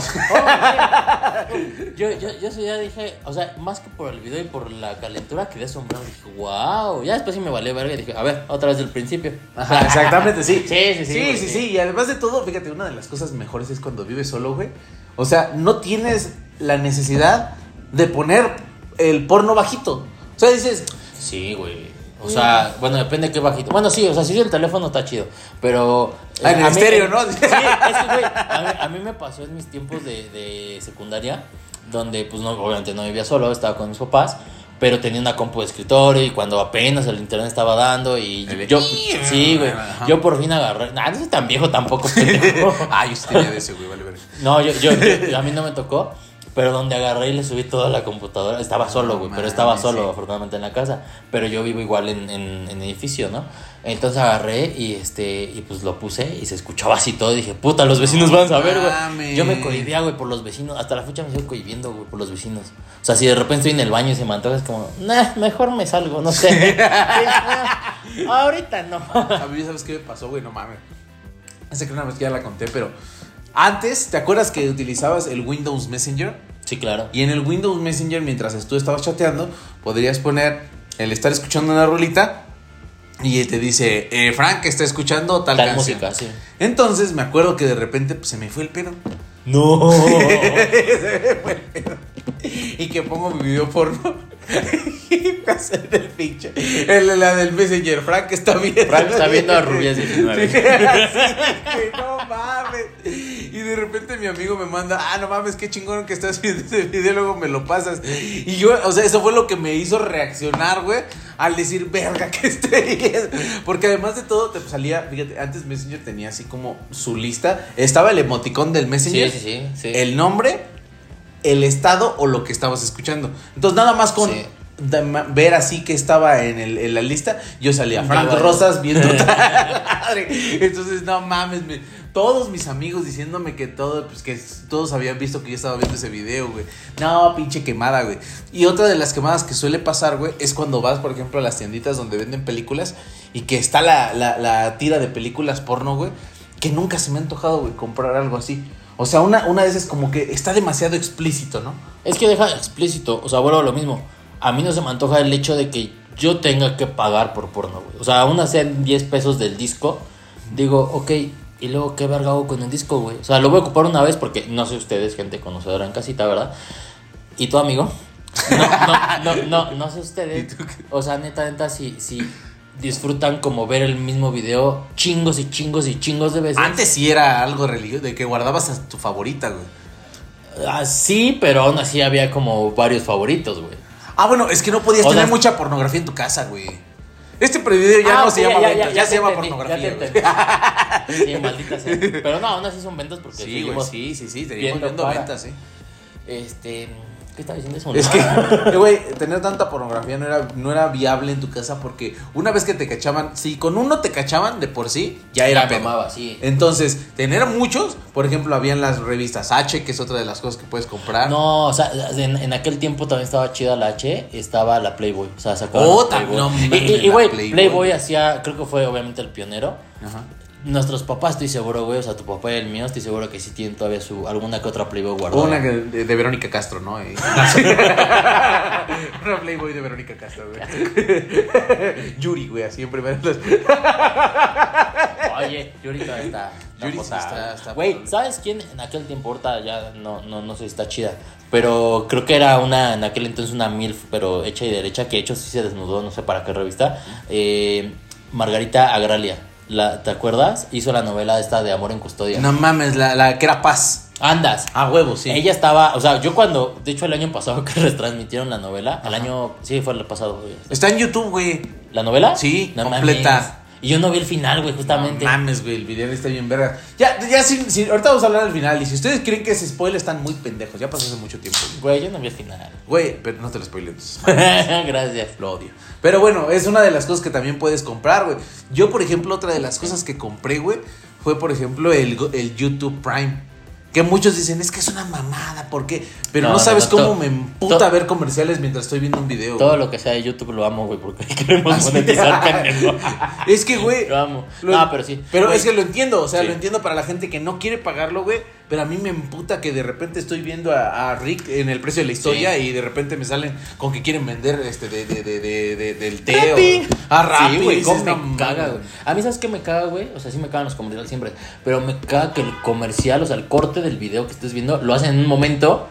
yo, 1.96 2.10
yo, 2.12 2.28
yo 2.40 2.48
ese 2.48 2.62
día 2.62 2.78
dije, 2.78 3.14
o 3.24 3.32
sea, 3.32 3.54
más 3.58 3.80
que 3.80 3.90
por 3.90 4.12
el 4.12 4.20
video 4.20 4.40
y 4.40 4.44
por 4.44 4.70
la 4.70 4.94
calentura, 4.98 5.48
quedé 5.48 5.64
asombrado, 5.64 6.04
dije, 6.04 6.36
wow, 6.36 7.02
ya 7.02 7.14
después 7.14 7.34
sí 7.34 7.40
me 7.40 7.50
valió 7.50 7.74
verga 7.74 7.92
y 7.92 7.98
dije, 7.98 8.14
a 8.16 8.22
ver, 8.22 8.44
otra 8.48 8.68
vez 8.68 8.78
del 8.78 8.88
principio. 8.88 9.32
Ajá, 9.54 9.82
exactamente, 9.82 10.42
sí. 10.42 10.64
Sí, 10.68 10.94
sí, 10.98 11.04
sí, 11.04 11.12
sí, 11.12 11.36
sí. 11.36 11.48
sí. 11.48 11.70
Y 11.72 11.78
además 11.78 12.08
de 12.08 12.14
todo, 12.14 12.44
fíjate, 12.44 12.70
una 12.70 12.86
de 12.86 12.92
las 12.92 13.06
cosas 13.06 13.32
mejores 13.32 13.70
es 13.70 13.80
cuando 13.80 14.04
vives 14.04 14.28
solo, 14.28 14.54
güey. 14.54 14.70
O 15.16 15.24
sea, 15.24 15.52
no 15.54 15.76
tienes 15.80 16.32
la 16.58 16.78
necesidad 16.78 17.54
de 17.92 18.06
poner 18.06 18.50
el 18.98 19.26
porno 19.26 19.54
bajito. 19.54 20.06
O 20.36 20.38
sea, 20.38 20.50
dices, 20.50 20.84
Sí, 21.18 21.54
güey. 21.54 21.95
O 22.22 22.30
sea, 22.30 22.74
bueno, 22.80 22.96
depende 22.96 23.28
de 23.28 23.32
qué 23.32 23.40
bajito. 23.40 23.70
Bueno, 23.70 23.90
sí, 23.90 24.06
o 24.08 24.14
sea, 24.14 24.24
si 24.24 24.38
es 24.38 24.44
el 24.44 24.50
teléfono 24.50 24.86
está 24.86 25.04
chido. 25.04 25.26
Pero. 25.60 26.14
Ah, 26.42 26.52
en 26.52 26.60
el 26.60 26.66
estéreo, 26.66 27.08
¿no? 27.08 27.20
Sí, 27.22 27.28
es 27.30 27.36
que, 27.38 27.46
güey, 27.48 28.24
a 28.24 28.60
mí, 28.62 28.68
a 28.80 28.88
mí 28.88 28.98
me 29.00 29.12
pasó 29.12 29.42
en 29.44 29.54
mis 29.54 29.66
tiempos 29.70 30.04
de, 30.04 30.28
de 30.30 30.78
secundaria, 30.80 31.44
donde, 31.90 32.24
pues, 32.24 32.42
no, 32.42 32.50
obviamente 32.50 32.94
no 32.94 33.04
vivía 33.04 33.24
solo, 33.24 33.52
estaba 33.52 33.76
con 33.76 33.88
mis 33.90 33.98
papás. 33.98 34.36
Pero 34.78 35.00
tenía 35.00 35.18
una 35.22 35.34
compu 35.36 35.60
de 35.60 35.66
escritorio 35.66 36.22
y 36.22 36.30
cuando 36.32 36.60
apenas 36.60 37.06
el 37.06 37.16
internet 37.16 37.48
estaba 37.48 37.76
dando 37.76 38.18
y 38.18 38.46
El 38.46 38.58
de- 38.58 38.66
yo, 38.66 38.78
sí, 38.78 39.56
güey, 39.56 39.72
yo 40.06 40.20
por 40.20 40.38
fin 40.38 40.52
agarré, 40.52 40.92
nah, 40.92 41.08
no 41.10 41.16
soy 41.18 41.28
tan 41.28 41.48
viejo 41.48 41.70
tampoco, 41.70 42.10
ay, 42.90 43.16
sí 43.16 43.26
tenía 43.26 43.50
de 43.50 43.56
ese, 43.56 43.72
güey, 43.72 43.88
vale, 43.88 44.02
vale. 44.04 44.18
No, 44.42 44.60
yo, 44.60 44.72
yo, 44.72 44.92
yo- 44.92 45.38
a 45.38 45.40
mí 45.40 45.50
no 45.50 45.62
me 45.62 45.70
tocó, 45.70 46.12
pero 46.56 46.72
donde 46.72 46.94
agarré 46.94 47.28
y 47.28 47.32
le 47.34 47.44
subí 47.44 47.64
toda 47.64 47.90
la 47.90 48.02
computadora, 48.02 48.58
estaba 48.62 48.88
solo, 48.88 49.18
güey, 49.18 49.30
pero 49.36 49.46
estaba 49.46 49.76
solo, 49.76 50.04
sí. 50.04 50.08
afortunadamente 50.08 50.56
en 50.56 50.62
la 50.62 50.72
casa, 50.72 51.04
pero 51.30 51.46
yo 51.46 51.62
vivo 51.62 51.80
igual 51.80 52.08
en, 52.08 52.30
en, 52.30 52.70
en 52.70 52.82
edificio, 52.82 53.28
¿no? 53.28 53.44
Entonces 53.84 54.18
agarré 54.18 54.74
y 54.74 54.94
este, 54.94 55.44
y 55.44 55.62
pues 55.68 55.82
lo 55.82 55.98
puse 56.00 56.38
y 56.40 56.46
se 56.46 56.54
escuchaba 56.54 56.94
así 56.94 57.12
todo 57.12 57.34
y 57.34 57.36
dije, 57.36 57.52
puta, 57.52 57.84
los 57.84 58.00
vecinos 58.00 58.30
van 58.30 58.46
a 58.46 58.48
saber, 58.48 58.78
güey. 58.80 59.36
Yo 59.36 59.44
me 59.44 59.60
cohibía, 59.60 60.00
güey, 60.00 60.16
por 60.16 60.28
los 60.28 60.42
vecinos, 60.42 60.78
hasta 60.78 60.96
la 60.96 61.02
fecha 61.02 61.22
me 61.24 61.30
sigo 61.30 61.46
cohibiendo, 61.46 61.92
güey, 61.92 62.06
por 62.06 62.18
los 62.18 62.30
vecinos. 62.30 62.68
O 63.02 63.04
sea, 63.04 63.16
si 63.16 63.26
de 63.26 63.34
repente 63.34 63.68
estoy 63.68 63.72
en 63.72 63.80
el 63.80 63.90
baño 63.90 64.12
y 64.12 64.16
se 64.16 64.24
me 64.24 64.32
antoja, 64.32 64.56
es 64.56 64.62
como, 64.62 64.88
nah, 65.02 65.34
mejor 65.36 65.70
me 65.72 65.86
salgo, 65.86 66.22
no 66.22 66.32
sé. 66.32 66.74
Ahorita 68.28 68.82
no. 68.84 68.96
A 68.96 69.46
mí, 69.52 69.62
¿sabes 69.62 69.84
qué 69.84 69.92
me 69.92 69.98
pasó, 69.98 70.30
güey? 70.30 70.42
No 70.42 70.52
mames. 70.52 70.78
Esa 71.70 71.86
que 71.86 71.92
una 71.92 72.04
vez 72.04 72.14
que 72.14 72.22
ya 72.22 72.30
la 72.30 72.42
conté, 72.42 72.66
pero 72.72 72.90
antes, 73.58 74.08
¿te 74.08 74.18
acuerdas 74.18 74.50
que 74.50 74.68
utilizabas 74.68 75.26
el 75.26 75.40
Windows 75.40 75.88
Messenger? 75.88 76.45
Sí, 76.66 76.76
claro. 76.76 77.08
Y 77.12 77.22
en 77.22 77.30
el 77.30 77.40
Windows 77.40 77.80
Messenger, 77.80 78.20
mientras 78.20 78.66
tú 78.66 78.76
estabas 78.76 79.00
chateando, 79.02 79.48
podrías 79.82 80.18
poner 80.18 80.60
el 80.98 81.12
estar 81.12 81.32
escuchando 81.32 81.72
una 81.72 81.86
rolita 81.86 82.42
y 83.22 83.42
te 83.46 83.58
dice, 83.58 84.08
eh, 84.12 84.32
Frank 84.32 84.66
está 84.66 84.84
escuchando 84.84 85.42
tal, 85.42 85.56
Tal 85.56 85.74
canción. 85.74 85.96
música, 85.98 86.12
sí. 86.14 86.28
Entonces 86.58 87.12
me 87.12 87.22
acuerdo 87.22 87.56
que 87.56 87.64
de 87.66 87.74
repente 87.74 88.14
pues, 88.14 88.28
se 88.28 88.36
me 88.36 88.50
fue 88.50 88.64
el 88.64 88.68
pedo. 88.68 88.92
No. 89.46 89.90
Se 89.92 91.20
me 91.28 91.34
fue 91.42 91.52
el 91.52 91.60
pedo. 91.60 91.96
Y 92.42 92.88
que 92.88 93.02
pongo 93.02 93.30
mi 93.30 93.44
video 93.44 93.70
porno. 93.70 94.14
y 95.10 95.38
me 95.46 95.52
hace 95.52 95.76
el 95.90 96.08
pinche. 96.08 96.52
El, 96.88 97.18
la 97.18 97.34
del 97.36 97.52
Messenger. 97.52 98.00
Frank 98.02 98.32
está 98.32 98.54
viendo. 98.58 98.84
Frank 98.86 99.08
está 99.10 99.28
viendo 99.28 99.52
a 99.52 99.60
Rubias 99.62 99.96
19. 99.98 100.48
Sí, 100.48 100.52
güey, 100.58 101.90
no 101.96 102.18
mames. 102.28 102.65
De 103.86 103.92
repente 104.00 104.16
mi 104.18 104.26
amigo 104.26 104.56
me 104.56 104.66
manda, 104.66 104.98
ah, 105.00 105.18
no 105.18 105.28
mames, 105.28 105.56
qué 105.56 105.70
chingón 105.70 106.06
que 106.06 106.12
estás 106.12 106.40
viendo 106.42 106.64
ese 106.64 106.82
video, 106.82 107.12
luego 107.12 107.36
me 107.36 107.48
lo 107.48 107.64
pasas. 107.64 108.00
Y 108.04 108.56
yo, 108.56 108.70
o 108.84 108.92
sea, 108.92 109.04
eso 109.04 109.20
fue 109.22 109.32
lo 109.32 109.46
que 109.46 109.56
me 109.56 109.74
hizo 109.74 109.98
reaccionar, 109.98 110.82
güey, 110.82 111.00
al 111.38 111.54
decir, 111.56 111.88
verga, 111.90 112.30
que 112.30 112.46
estoy 112.48 112.96
viendo. 112.96 113.28
Porque 113.64 113.86
además 113.86 114.16
de 114.16 114.22
todo, 114.22 114.50
te 114.50 114.60
salía, 114.68 115.02
fíjate, 115.10 115.38
antes 115.38 115.64
Messenger 115.66 116.04
tenía 116.04 116.28
así 116.30 116.44
como 116.44 116.76
su 116.90 117.16
lista. 117.16 117.68
Estaba 117.76 118.10
el 118.10 118.18
emoticón 118.18 118.72
del 118.72 118.86
Messenger, 118.86 119.30
Sí, 119.30 119.38
sí, 119.40 119.62
sí. 119.80 119.92
el 119.94 120.16
nombre, 120.16 120.60
el 121.42 121.62
estado 121.64 122.14
o 122.18 122.26
lo 122.26 122.42
que 122.44 122.52
estabas 122.52 122.82
escuchando. 122.82 123.30
Entonces, 123.54 123.76
nada 123.76 123.92
más 123.92 124.12
con. 124.12 124.30
Ver 125.34 125.54
así 125.54 125.84
que 125.84 125.94
estaba 125.94 126.44
en, 126.44 126.58
el- 126.58 126.76
en 126.76 126.92
la 126.92 127.00
lista, 127.00 127.40
yo 127.62 127.72
salía 127.72 128.04
Frank. 128.04 128.30
Rosas 128.38 128.82
viendo 128.82 129.08
madre. 129.26 130.26
Entonces, 130.60 131.02
no 131.04 131.22
mames, 131.22 131.62
me- 131.64 131.80
todos 132.16 132.48
mis 132.48 132.66
amigos 132.66 133.04
diciéndome 133.04 133.56
que 133.56 133.66
todo, 133.66 134.06
pues 134.06 134.22
que 134.22 134.40
todos 134.70 134.94
habían 134.94 135.18
visto 135.18 135.42
que 135.42 135.50
yo 135.50 135.54
estaba 135.54 135.76
viendo 135.76 135.96
ese 135.96 136.08
video, 136.08 136.48
güey. 136.50 136.64
No, 136.98 137.36
pinche 137.36 137.62
quemada, 137.62 138.04
güey. 138.04 138.16
Y 138.54 138.64
otra 138.64 138.86
de 138.86 138.94
las 138.94 139.12
quemadas 139.12 139.44
que 139.44 139.52
suele 139.52 139.78
pasar, 139.78 140.16
güey, 140.16 140.32
es 140.38 140.54
cuando 140.54 140.80
vas, 140.80 140.98
por 141.00 141.10
ejemplo, 141.10 141.40
a 141.40 141.42
las 141.42 141.58
tienditas 141.58 141.98
donde 141.98 142.16
venden 142.16 142.42
películas 142.46 142.94
y 143.34 143.42
que 143.42 143.58
está 143.58 143.82
la, 143.82 144.14
la, 144.14 144.78
tira 144.78 144.98
de 144.98 145.08
películas 145.08 145.60
porno, 145.60 145.94
güey, 145.94 146.10
que 146.58 146.70
nunca 146.70 146.98
se 146.98 147.10
me 147.10 147.18
ha 147.18 147.20
antojado, 147.20 147.58
güey, 147.58 147.74
comprar 147.74 148.16
algo 148.16 148.38
así. 148.38 148.64
O 148.96 149.04
sea, 149.04 149.20
una, 149.20 149.44
una 149.48 149.64
de 149.64 149.68
esas 149.68 149.84
como 149.84 150.10
que 150.10 150.32
está 150.32 150.54
demasiado 150.54 150.96
explícito, 150.96 151.60
¿no? 151.60 151.74
Es 152.02 152.16
que 152.16 152.28
deja 152.28 152.48
explícito, 152.48 153.20
o 153.22 153.28
sea, 153.28 153.40
vuelvo 153.40 153.58
a 153.58 153.62
lo 153.62 153.74
mismo. 153.74 154.00
A 154.40 154.52
mí 154.52 154.62
no 154.62 154.72
se 154.72 154.80
me 154.80 154.88
antoja 154.88 155.18
el 155.18 155.30
hecho 155.34 155.54
de 155.54 155.68
que 155.68 155.92
yo 156.16 156.38
tenga 156.38 156.78
que 156.78 156.86
pagar 156.86 157.34
por 157.34 157.50
porno, 157.50 157.82
güey. 157.82 158.00
O 158.00 158.04
sea, 158.04 158.22
aún 158.22 158.40
sean 158.48 158.84
10 158.84 159.02
pesos 159.02 159.38
del 159.38 159.58
disco, 159.58 159.98
digo, 160.54 160.80
ok, 160.94 161.10
y 161.60 161.68
luego 161.68 161.96
qué 161.96 162.06
verga 162.06 162.30
hago 162.30 162.46
con 162.46 162.62
el 162.62 162.70
disco, 162.70 163.00
güey. 163.00 163.16
O 163.18 163.24
sea, 163.24 163.38
lo 163.40 163.48
voy 163.50 163.60
a 163.60 163.62
ocupar 163.62 163.86
una 163.86 164.02
vez 164.02 164.16
porque 164.16 164.46
no 164.48 164.66
sé 164.66 164.76
ustedes, 164.76 165.16
gente 165.16 165.40
conocedora 165.40 165.84
en 165.86 165.92
casita, 165.92 166.26
¿verdad? 166.26 166.54
¿Y 167.38 167.46
tu 167.48 167.58
amigo? 167.58 167.90
No, 168.50 169.24
no, 169.24 169.34
no, 169.36 169.42
no, 169.46 169.70
no 169.72 169.90
sé 169.90 170.00
ustedes. 170.00 170.56
O 170.90 171.00
sea, 171.02 171.16
neta, 171.18 171.44
neta, 171.50 171.68
si, 171.70 171.96
si 171.98 172.18
disfrutan 172.80 173.38
como 173.40 173.66
ver 173.66 173.82
el 173.82 173.96
mismo 173.96 174.30
video 174.32 174.84
chingos 174.96 175.38
y 175.38 175.48
chingos 175.50 175.86
y 175.88 175.98
chingos 175.98 176.34
de 176.34 176.40
veces. 176.42 176.58
Antes 176.58 176.88
sí 176.88 177.10
era 177.10 177.42
algo 177.42 177.66
religioso, 177.66 178.04
de 178.04 178.14
que 178.14 178.24
guardabas 178.26 178.68
a 178.70 178.88
tu 178.88 178.98
favorita, 178.98 179.48
güey. 179.48 179.64
Ah, 180.68 180.84
sí, 180.84 181.36
pero 181.40 181.62
aún 181.62 181.78
así 181.78 182.00
había 182.02 182.30
como 182.30 182.72
varios 182.72 183.02
favoritos, 183.02 183.60
güey. 183.60 183.74
Ah, 184.16 184.26
bueno, 184.26 184.48
es 184.48 184.62
que 184.62 184.70
no 184.70 184.80
podías 184.82 185.04
O 185.06 185.10
tener 185.10 185.24
sea- 185.24 185.34
mucha 185.34 185.56
pornografía 185.56 186.00
en 186.00 186.06
tu 186.06 186.14
casa, 186.14 186.46
güey. 186.46 186.66
Este 187.38 187.58
video 187.58 188.00
ya 188.00 188.22
Ah, 188.22 188.24
no 188.24 188.30
se 188.30 188.40
llama 188.42 188.60
ya, 188.62 188.72
ya, 188.72 188.84
ya, 188.86 188.92
ya 188.92 189.04
se 189.06 189.16
llama 189.16 189.28
entendí, 189.28 189.50
pornografía. 189.50 189.96
Sí, 191.24 191.36
maldita 191.40 191.78
sea. 191.80 191.98
Pero 192.00 192.40
no, 192.40 192.46
aún 192.46 192.66
así 192.66 192.80
son 192.80 192.96
ventas 192.96 193.18
porque 193.22 193.44
Sí, 193.44 193.62
güey, 193.62 193.80
sí, 193.88 194.14
sí, 194.14 194.28
sí, 194.28 194.44
seguimos 194.44 194.58
viendo 194.58 194.80
viendo 194.86 195.02
para. 195.04 195.18
ventas, 195.20 195.42
sí. 195.42 195.50
Este, 196.26 196.88
¿qué 197.36 197.42
estaba 197.42 197.56
diciendo 197.56 197.78
eso? 197.78 197.94
Es 197.94 198.08
que, 198.08 198.18
eh, 198.72 198.76
güey, 198.76 198.98
tener 199.18 199.40
tanta 199.40 199.70
pornografía 199.70 200.18
no 200.18 200.26
era, 200.26 200.48
no 200.56 200.72
era 200.72 200.88
viable 200.88 201.30
en 201.32 201.40
tu 201.40 201.50
casa 201.50 201.80
porque 201.80 202.16
una 202.34 202.50
vez 202.50 202.64
que 202.64 202.74
te 202.74 202.88
cachaban, 202.88 203.36
si 203.36 203.56
con 203.56 203.76
uno 203.78 204.00
te 204.00 204.10
cachaban 204.10 204.58
de 204.58 204.66
por 204.68 204.90
sí, 204.90 205.20
ya 205.32 205.46
era 205.46 205.62
Ya 205.62 205.68
pedo. 205.68 205.80
mamaba, 205.80 206.10
sí. 206.10 206.38
Entonces, 206.42 207.14
tener 207.14 207.46
muchos, 207.46 207.96
por 208.12 208.26
ejemplo, 208.26 208.54
habían 208.56 208.80
las 208.80 208.98
revistas 208.98 209.52
H, 209.52 209.84
que 209.84 209.92
es 209.92 210.00
otra 210.00 210.18
de 210.18 210.24
las 210.24 210.40
cosas 210.40 210.60
que 210.60 210.66
puedes 210.66 210.86
comprar. 210.86 211.30
No, 211.30 211.66
o 211.66 211.72
sea, 211.72 211.92
en, 212.16 212.36
en 212.36 212.52
aquel 212.52 212.78
tiempo 212.78 213.06
también 213.06 213.26
estaba 213.26 213.52
chida 213.52 213.76
la 213.76 213.88
H, 213.88 214.30
estaba 214.32 214.80
la 214.80 214.96
Playboy, 214.96 215.28
o 215.36 215.40
sea, 215.40 215.54
sacaban 215.54 215.86
Oh, 215.88 216.08
Playboy. 216.08 216.36
no 216.36 216.50
Y- 216.76 217.08
güey, 217.10 217.28
Playboy. 217.28 217.50
Playboy. 217.52 217.92
hacía, 217.92 218.40
creo 218.42 218.56
que 218.56 218.64
fue 218.64 218.84
obviamente 218.86 219.20
el 219.20 219.28
pionero. 219.28 219.76
Ajá. 220.04 220.24
Nuestros 220.66 221.04
papás, 221.04 221.32
estoy 221.34 221.46
seguro, 221.48 221.84
güey, 221.84 222.00
o 222.00 222.02
sea, 222.02 222.16
tu 222.16 222.24
papá 222.24 222.50
y 222.52 222.56
el 222.56 222.66
mío, 222.66 222.86
estoy 222.86 223.00
seguro 223.00 223.30
que 223.30 223.38
sí 223.38 223.52
tienen 223.52 223.76
todavía 223.76 224.00
su 224.00 224.26
alguna 224.26 224.60
que 224.60 224.66
otra 224.68 224.88
Playboy 224.88 225.16
guardada. 225.16 225.44
Una 225.44 225.62
que- 225.62 225.68
de, 225.70 226.04
de 226.04 226.16
Verónica 226.16 226.50
Castro, 226.50 226.80
¿no? 226.80 227.00
Y- 227.00 227.14
Una 229.24 229.40
Playboy 229.40 229.72
de 229.72 229.80
Verónica 229.80 230.16
Castro, 230.16 230.46
güey. 230.50 230.60
Yuri, 232.18 232.48
güey, 232.48 232.64
así 232.64 232.82
en 232.82 232.90
primer 232.90 233.16
Oye, 235.38 235.72
Yurika 235.84 236.18
está. 236.20 236.50
está 236.50 236.52
Yuri 236.80 236.92
sí 236.98 237.14
está- 237.14 237.54
está 237.54 237.72
Güey. 237.74 238.00
¿sabes 238.06 238.40
quién 238.42 238.60
en 238.60 238.80
aquel 238.80 239.04
tiempo? 239.06 239.28
Ahorita 239.28 239.60
ya 239.60 239.92
no, 239.94 240.22
no, 240.22 240.42
no 240.42 240.54
sé 240.54 240.60
si 240.60 240.66
está 240.66 240.88
chida. 240.88 241.12
Pero 241.50 242.06
creo 242.08 242.24
que 242.24 242.34
era 242.34 242.58
una, 242.58 242.94
en 242.94 243.04
aquel 243.04 243.26
entonces 243.26 243.54
una 243.54 243.68
MILF, 243.68 244.04
pero 244.10 244.42
hecha 244.44 244.64
y 244.64 244.70
derecha, 244.72 245.04
que 245.08 245.16
de 245.16 245.22
hecho 245.22 245.36
sí 245.36 245.48
se 245.50 245.62
desnudó, 245.62 246.02
no 246.02 246.10
sé 246.10 246.22
para 246.22 246.44
qué 246.44 246.52
revista. 246.52 247.02
Eh, 247.28 247.92
Margarita 248.32 248.92
Agralia. 248.94 249.36
La, 249.68 250.02
¿Te 250.02 250.10
acuerdas? 250.10 250.68
Hizo 250.72 250.92
la 250.92 251.02
novela 251.02 251.40
esta 251.40 251.62
de 251.62 251.72
Amor 251.72 251.90
en 251.92 251.98
Custodia. 251.98 252.40
No 252.40 252.52
mames, 252.52 252.94
la, 252.96 253.14
la 253.16 253.38
que 253.38 253.46
era 253.46 253.62
paz. 253.62 254.10
Andas. 254.20 254.66
A 254.72 254.88
huevo, 254.90 255.16
sí. 255.16 255.30
Ella 255.30 255.52
estaba, 255.52 255.94
o 255.94 256.00
sea, 256.00 256.20
yo 256.20 256.34
cuando, 256.34 256.80
de 256.84 256.92
hecho 256.92 257.04
el 257.04 257.12
año 257.12 257.30
pasado 257.32 257.64
que 257.66 257.80
retransmitieron 257.80 258.48
la 258.48 258.58
novela, 258.58 259.02
el 259.04 259.12
año, 259.14 259.52
sí, 259.62 259.80
fue 259.82 259.92
el 259.94 260.04
pasado, 260.06 260.38
güey. 260.40 260.54
Está 260.70 260.88
en 260.88 260.98
YouTube, 260.98 261.30
güey. 261.30 261.62
¿La 261.92 262.02
novela? 262.02 262.36
Sí, 262.36 262.72
No 262.76 262.84
completa. 262.84 263.30
mames. 263.30 263.48
Y 263.82 263.88
yo 263.88 263.98
no 263.98 264.10
vi 264.10 264.18
el 264.18 264.24
final, 264.24 264.62
güey, 264.62 264.74
justamente. 264.74 265.24
No 265.24 265.30
mames, 265.30 265.62
güey, 265.62 265.76
el 265.76 265.84
video 265.84 266.10
está 266.10 266.28
bien 266.28 266.48
verga. 266.48 266.80
Ya, 266.98 267.18
ya, 267.28 267.42
sin, 267.42 267.70
sin- 267.70 267.90
ahorita 267.90 268.08
vamos 268.08 268.22
a 268.22 268.26
hablar 268.26 268.44
del 268.44 268.52
final. 268.52 268.80
Y 268.80 268.86
si 268.86 268.94
ustedes 268.94 269.20
creen 269.20 269.42
que 269.42 269.50
ese 269.52 269.66
spoiler 269.66 269.96
están 269.96 270.22
muy 270.22 270.32
pendejos, 270.34 270.80
ya 270.80 270.88
pasó 270.88 271.06
hace 271.06 271.16
mucho 271.16 271.38
tiempo. 271.38 271.58
Güey, 271.82 272.02
yo 272.04 272.10
no 272.10 272.18
vi 272.18 272.28
el 272.28 272.32
final. 272.32 272.70
Güey, 272.86 273.22
pero 273.22 273.40
no 273.40 273.50
te 273.50 273.58
lo 273.58 273.64
entonces. 273.64 274.20
Gracias. 274.26 275.28
Lo 275.38 275.52
odio. 275.52 275.68
Pero 276.02 276.20
bueno, 276.20 276.50
es 276.50 276.66
una 276.66 276.80
de 276.80 276.90
las 276.90 277.06
cosas 277.06 277.22
que 277.22 277.30
también 277.30 277.58
puedes 277.58 277.82
comprar, 277.82 278.24
güey. 278.24 278.36
Yo, 278.72 278.90
por 278.90 279.02
ejemplo, 279.02 279.34
otra 279.34 279.52
de 279.52 279.60
las 279.60 279.78
cosas 279.78 280.04
que 280.04 280.16
compré, 280.16 280.58
güey, 280.58 280.78
fue, 281.22 281.38
por 281.38 281.52
ejemplo, 281.52 281.92
el, 281.92 282.16
el 282.32 282.56
YouTube 282.56 283.00
Prime. 283.02 283.42
Que 283.96 284.02
muchos 284.02 284.36
dicen, 284.36 284.60
es 284.60 284.70
que 284.70 284.80
es 284.80 284.88
una 284.88 285.06
mamada, 285.06 285.70
¿por 285.70 285.86
qué? 285.86 286.06
Pero 286.30 286.50
no, 286.50 286.58
sabes 286.58 286.84
no, 286.92 286.98
cómo 286.98 287.14
me 287.14 287.24
emputa 287.24 287.88
ver 287.88 288.04
comerciales 288.04 288.60
mientras 288.60 288.84
estoy 288.84 288.98
viendo 289.00 289.16
un 289.18 289.26
video. 289.26 289.56
Todo 289.56 289.68
güey. 289.68 289.78
lo 289.80 289.90
que 289.90 289.98
sea 289.98 290.12
de 290.12 290.22
YouTube 290.22 290.52
lo 290.52 290.66
amo, 290.66 290.86
güey, 290.86 290.98
porque 290.98 291.24
queremos 291.34 291.72
Así. 291.72 291.86
monetizar, 291.94 292.42
pendejo. 292.62 292.94
Es 293.46 293.64
que, 293.64 293.78
güey. 293.78 294.06
Lo 294.06 294.18
amo. 294.18 294.44
lo- 294.60 294.72
No, 294.72 294.90
pero 294.90 295.02
sí. 295.02 295.24
Pero 295.32 295.46
Güey. 295.46 295.56
es 295.56 295.64
que 295.64 295.72
lo 295.72 295.80
entiendo, 295.80 296.20
o 296.22 296.28
sea, 296.28 296.42
Sí. 296.42 296.46
lo 296.46 296.52
entiendo 296.52 296.82
para 296.82 296.94
la 296.94 297.04
gente 297.04 297.30
que 297.30 297.40
no 297.40 297.58
quiere 297.58 297.78
pagarlo, 297.78 298.22
güey. 298.22 298.40
Pero 298.68 298.82
a 298.82 298.84
mí 298.84 298.98
me 299.00 299.10
emputa 299.10 299.60
que 299.60 299.70
de 299.70 299.84
repente 299.84 300.18
estoy 300.18 300.40
viendo 300.42 300.72
a, 300.72 301.12
a 301.12 301.14
Rick 301.16 301.48
en 301.48 301.68
el 301.68 301.80
precio 301.80 302.02
de 302.02 302.06
la 302.06 302.12
historia 302.12 302.54
Sí. 302.56 302.62
y 302.62 302.72
de 302.72 302.80
repente 302.80 303.16
me 303.16 303.24
salen 303.24 303.52
con 303.78 303.92
que 303.92 304.02
quieren 304.02 304.26
vender 304.26 304.58
este 304.60 304.88
de, 304.88 305.06
de, 305.06 305.22
de, 305.22 305.38
de, 305.40 305.76
de- 305.76 305.94
del 305.94 306.22
té 306.22 306.32
Rappi. 306.50 306.82
o 307.08 307.14
a 307.14 307.22
Rappi. 307.22 307.56
Sí, 307.58 307.62
güey, 307.62 307.82
cómo 307.82 308.04
me 308.04 308.10
"No 308.10 308.36
caga, 308.36 308.56
mames". 308.64 308.72
güey. 308.72 308.84
A 309.04 309.14
mí, 309.14 309.22
¿sabes 309.22 309.38
qué 309.38 309.46
me 309.46 309.60
caga, 309.60 309.86
güey? 309.86 310.08
O 310.16 310.18
sea, 310.20 310.32
sí 310.32 310.38
me 310.38 310.48
cagan 310.48 310.64
los 310.64 310.74
comerciales 310.74 311.08
siempre. 311.08 311.30
Pero 311.64 311.80
me 311.80 311.96
caga 312.00 312.34
que 312.34 312.40
el 312.40 312.50
comercial, 312.62 313.22
o 313.22 313.26
sea, 313.26 313.36
el 313.36 313.46
corte 313.46 313.82
del 313.82 313.98
video 313.98 314.26
que 314.26 314.32
estés 314.32 314.52
viendo, 314.52 314.82
lo 314.82 314.94
hacen 314.94 315.10
en 315.10 315.20
un 315.20 315.26
momento 315.28 315.88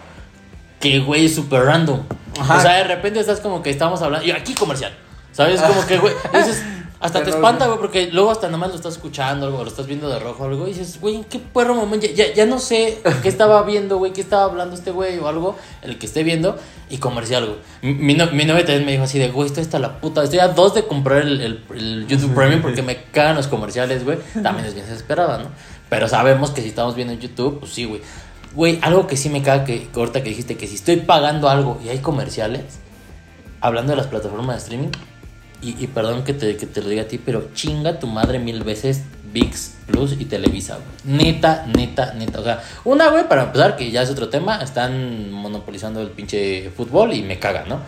que, 0.82 1.00
güey, 1.00 1.28
es 1.28 1.36
súper 1.36 1.64
random. 1.64 2.02
Ajá. 2.38 2.58
O 2.58 2.62
sea, 2.62 2.74
de 2.74 2.84
repente 2.84 3.22
estás 3.22 3.40
como 3.40 3.64
que 3.64 3.70
estamos 3.70 4.02
hablando. 4.02 4.28
Y 4.28 4.32
aquí 4.32 4.54
comercial. 4.54 4.94
¿Sabes? 5.32 5.62
Como 5.62 5.86
que, 5.88 5.98
güey. 5.98 6.14
dices. 6.34 6.62
Hasta 7.00 7.20
te 7.24 7.30
espanta, 7.30 7.66
güey, 7.68 7.78
porque 7.80 8.08
luego 8.12 8.32
hasta 8.32 8.48
nomás 8.50 8.70
lo 8.70 8.76
estás 8.76 8.94
escuchando 8.94 9.48
o 9.56 9.64
lo 9.64 9.70
estás 9.70 9.86
viendo 9.86 10.08
de 10.10 10.18
rojo 10.18 10.46
algo 10.46 10.66
y 10.66 10.70
dices, 10.72 11.00
güey, 11.02 11.16
¿en 11.16 11.24
qué 11.26 11.40
perro 11.40 11.76
momento? 11.76 12.08
Ya, 12.08 12.14
ya, 12.28 12.34
ya 12.34 12.46
no 12.46 12.58
sé 12.58 13.00
qué 13.22 13.28
estaba 13.30 13.62
viendo, 13.64 13.98
güey, 13.98 14.14
qué 14.14 14.22
estaba 14.22 14.44
hablando 14.46 14.76
este 14.76 14.92
güey 14.92 15.20
o 15.20 15.28
algo, 15.28 15.58
el 15.82 15.98
que 16.00 16.06
esté 16.06 16.24
viendo, 16.24 16.58
y 16.90 16.98
comercial, 16.98 17.46
güey. 17.82 17.94
Mi, 17.96 18.14
no- 18.14 18.32
mi 18.32 18.46
novia 18.46 18.66
también 18.66 18.86
me 18.86 18.92
dijo 18.94 19.04
así 19.04 19.20
de, 19.20 19.30
güey, 19.30 19.48
esto 19.48 19.60
está 19.62 19.78
la 19.78 20.00
puta. 20.00 20.24
Estoy 20.24 20.40
a 20.40 20.48
dos 20.48 20.74
de 20.74 20.86
comprar 20.86 21.24
el, 21.24 21.42
el- 21.42 21.64
el 21.76 22.08
YouTube 22.08 22.34
Premium 22.34 22.62
porque 22.62 22.82
me 22.82 23.04
cagan 23.12 23.36
los 23.36 23.48
comerciales, 23.48 24.04
güey. 24.06 24.18
También 24.42 24.66
es 24.66 24.74
bien 24.74 24.86
desesperada, 24.88 25.38
¿no? 25.40 25.50
Pero 25.90 26.08
sabemos 26.08 26.52
que 26.52 26.62
si 26.62 26.70
estamos 26.70 26.96
viendo 26.96 27.14
en 27.14 27.20
YouTube, 27.20 27.60
pues 27.60 27.74
sí, 27.74 27.86
güey. 27.86 28.02
Güey, 28.54 28.80
algo 28.82 29.06
que 29.06 29.18
sí 29.18 29.28
me 29.30 29.42
caga 29.44 29.66
que 29.66 29.90
ahorita 29.94 30.24
que 30.24 30.30
dijiste 30.30 30.56
que 30.56 30.66
si 30.66 30.76
estoy 30.76 30.96
pagando 30.98 31.50
algo 31.50 31.78
y 31.84 31.90
hay 31.90 32.00
comerciales, 32.00 32.64
hablando 33.62 33.92
de 33.92 33.98
las 33.98 34.08
plataformas 34.08 34.56
de 34.56 34.62
streaming, 34.62 34.90
y, 35.66 35.84
y 35.84 35.88
perdón 35.88 36.24
que 36.24 36.34
te, 36.34 36.56
que 36.58 36.66
te 36.66 36.82
lo 36.82 36.90
diga 36.90 37.04
a 37.04 37.08
ti, 37.08 37.18
pero 37.18 37.50
chinga 37.54 38.00
tu 38.00 38.08
madre 38.08 38.40
mil 38.40 38.64
veces 38.64 39.02
VIX 39.34 39.74
Plus 39.88 40.14
y 40.18 40.26
Televisa, 40.26 40.78
güey. 40.78 41.18
Neta, 41.18 41.66
neta, 41.76 42.14
neta. 42.14 42.40
O 42.40 42.44
sea, 42.44 42.64
una, 42.86 43.10
güey, 43.10 43.28
para 43.28 43.44
empezar, 43.44 43.76
que 43.76 43.92
ya 43.92 44.02
es 44.02 44.10
otro 44.10 44.30
tema, 44.30 44.62
están 44.62 45.32
monopolizando 45.32 46.02
el 46.02 46.10
pinche 46.10 46.72
fútbol 46.76 47.14
y 47.14 47.22
me 47.22 47.38
caga, 47.38 47.66
¿no? 47.68 47.80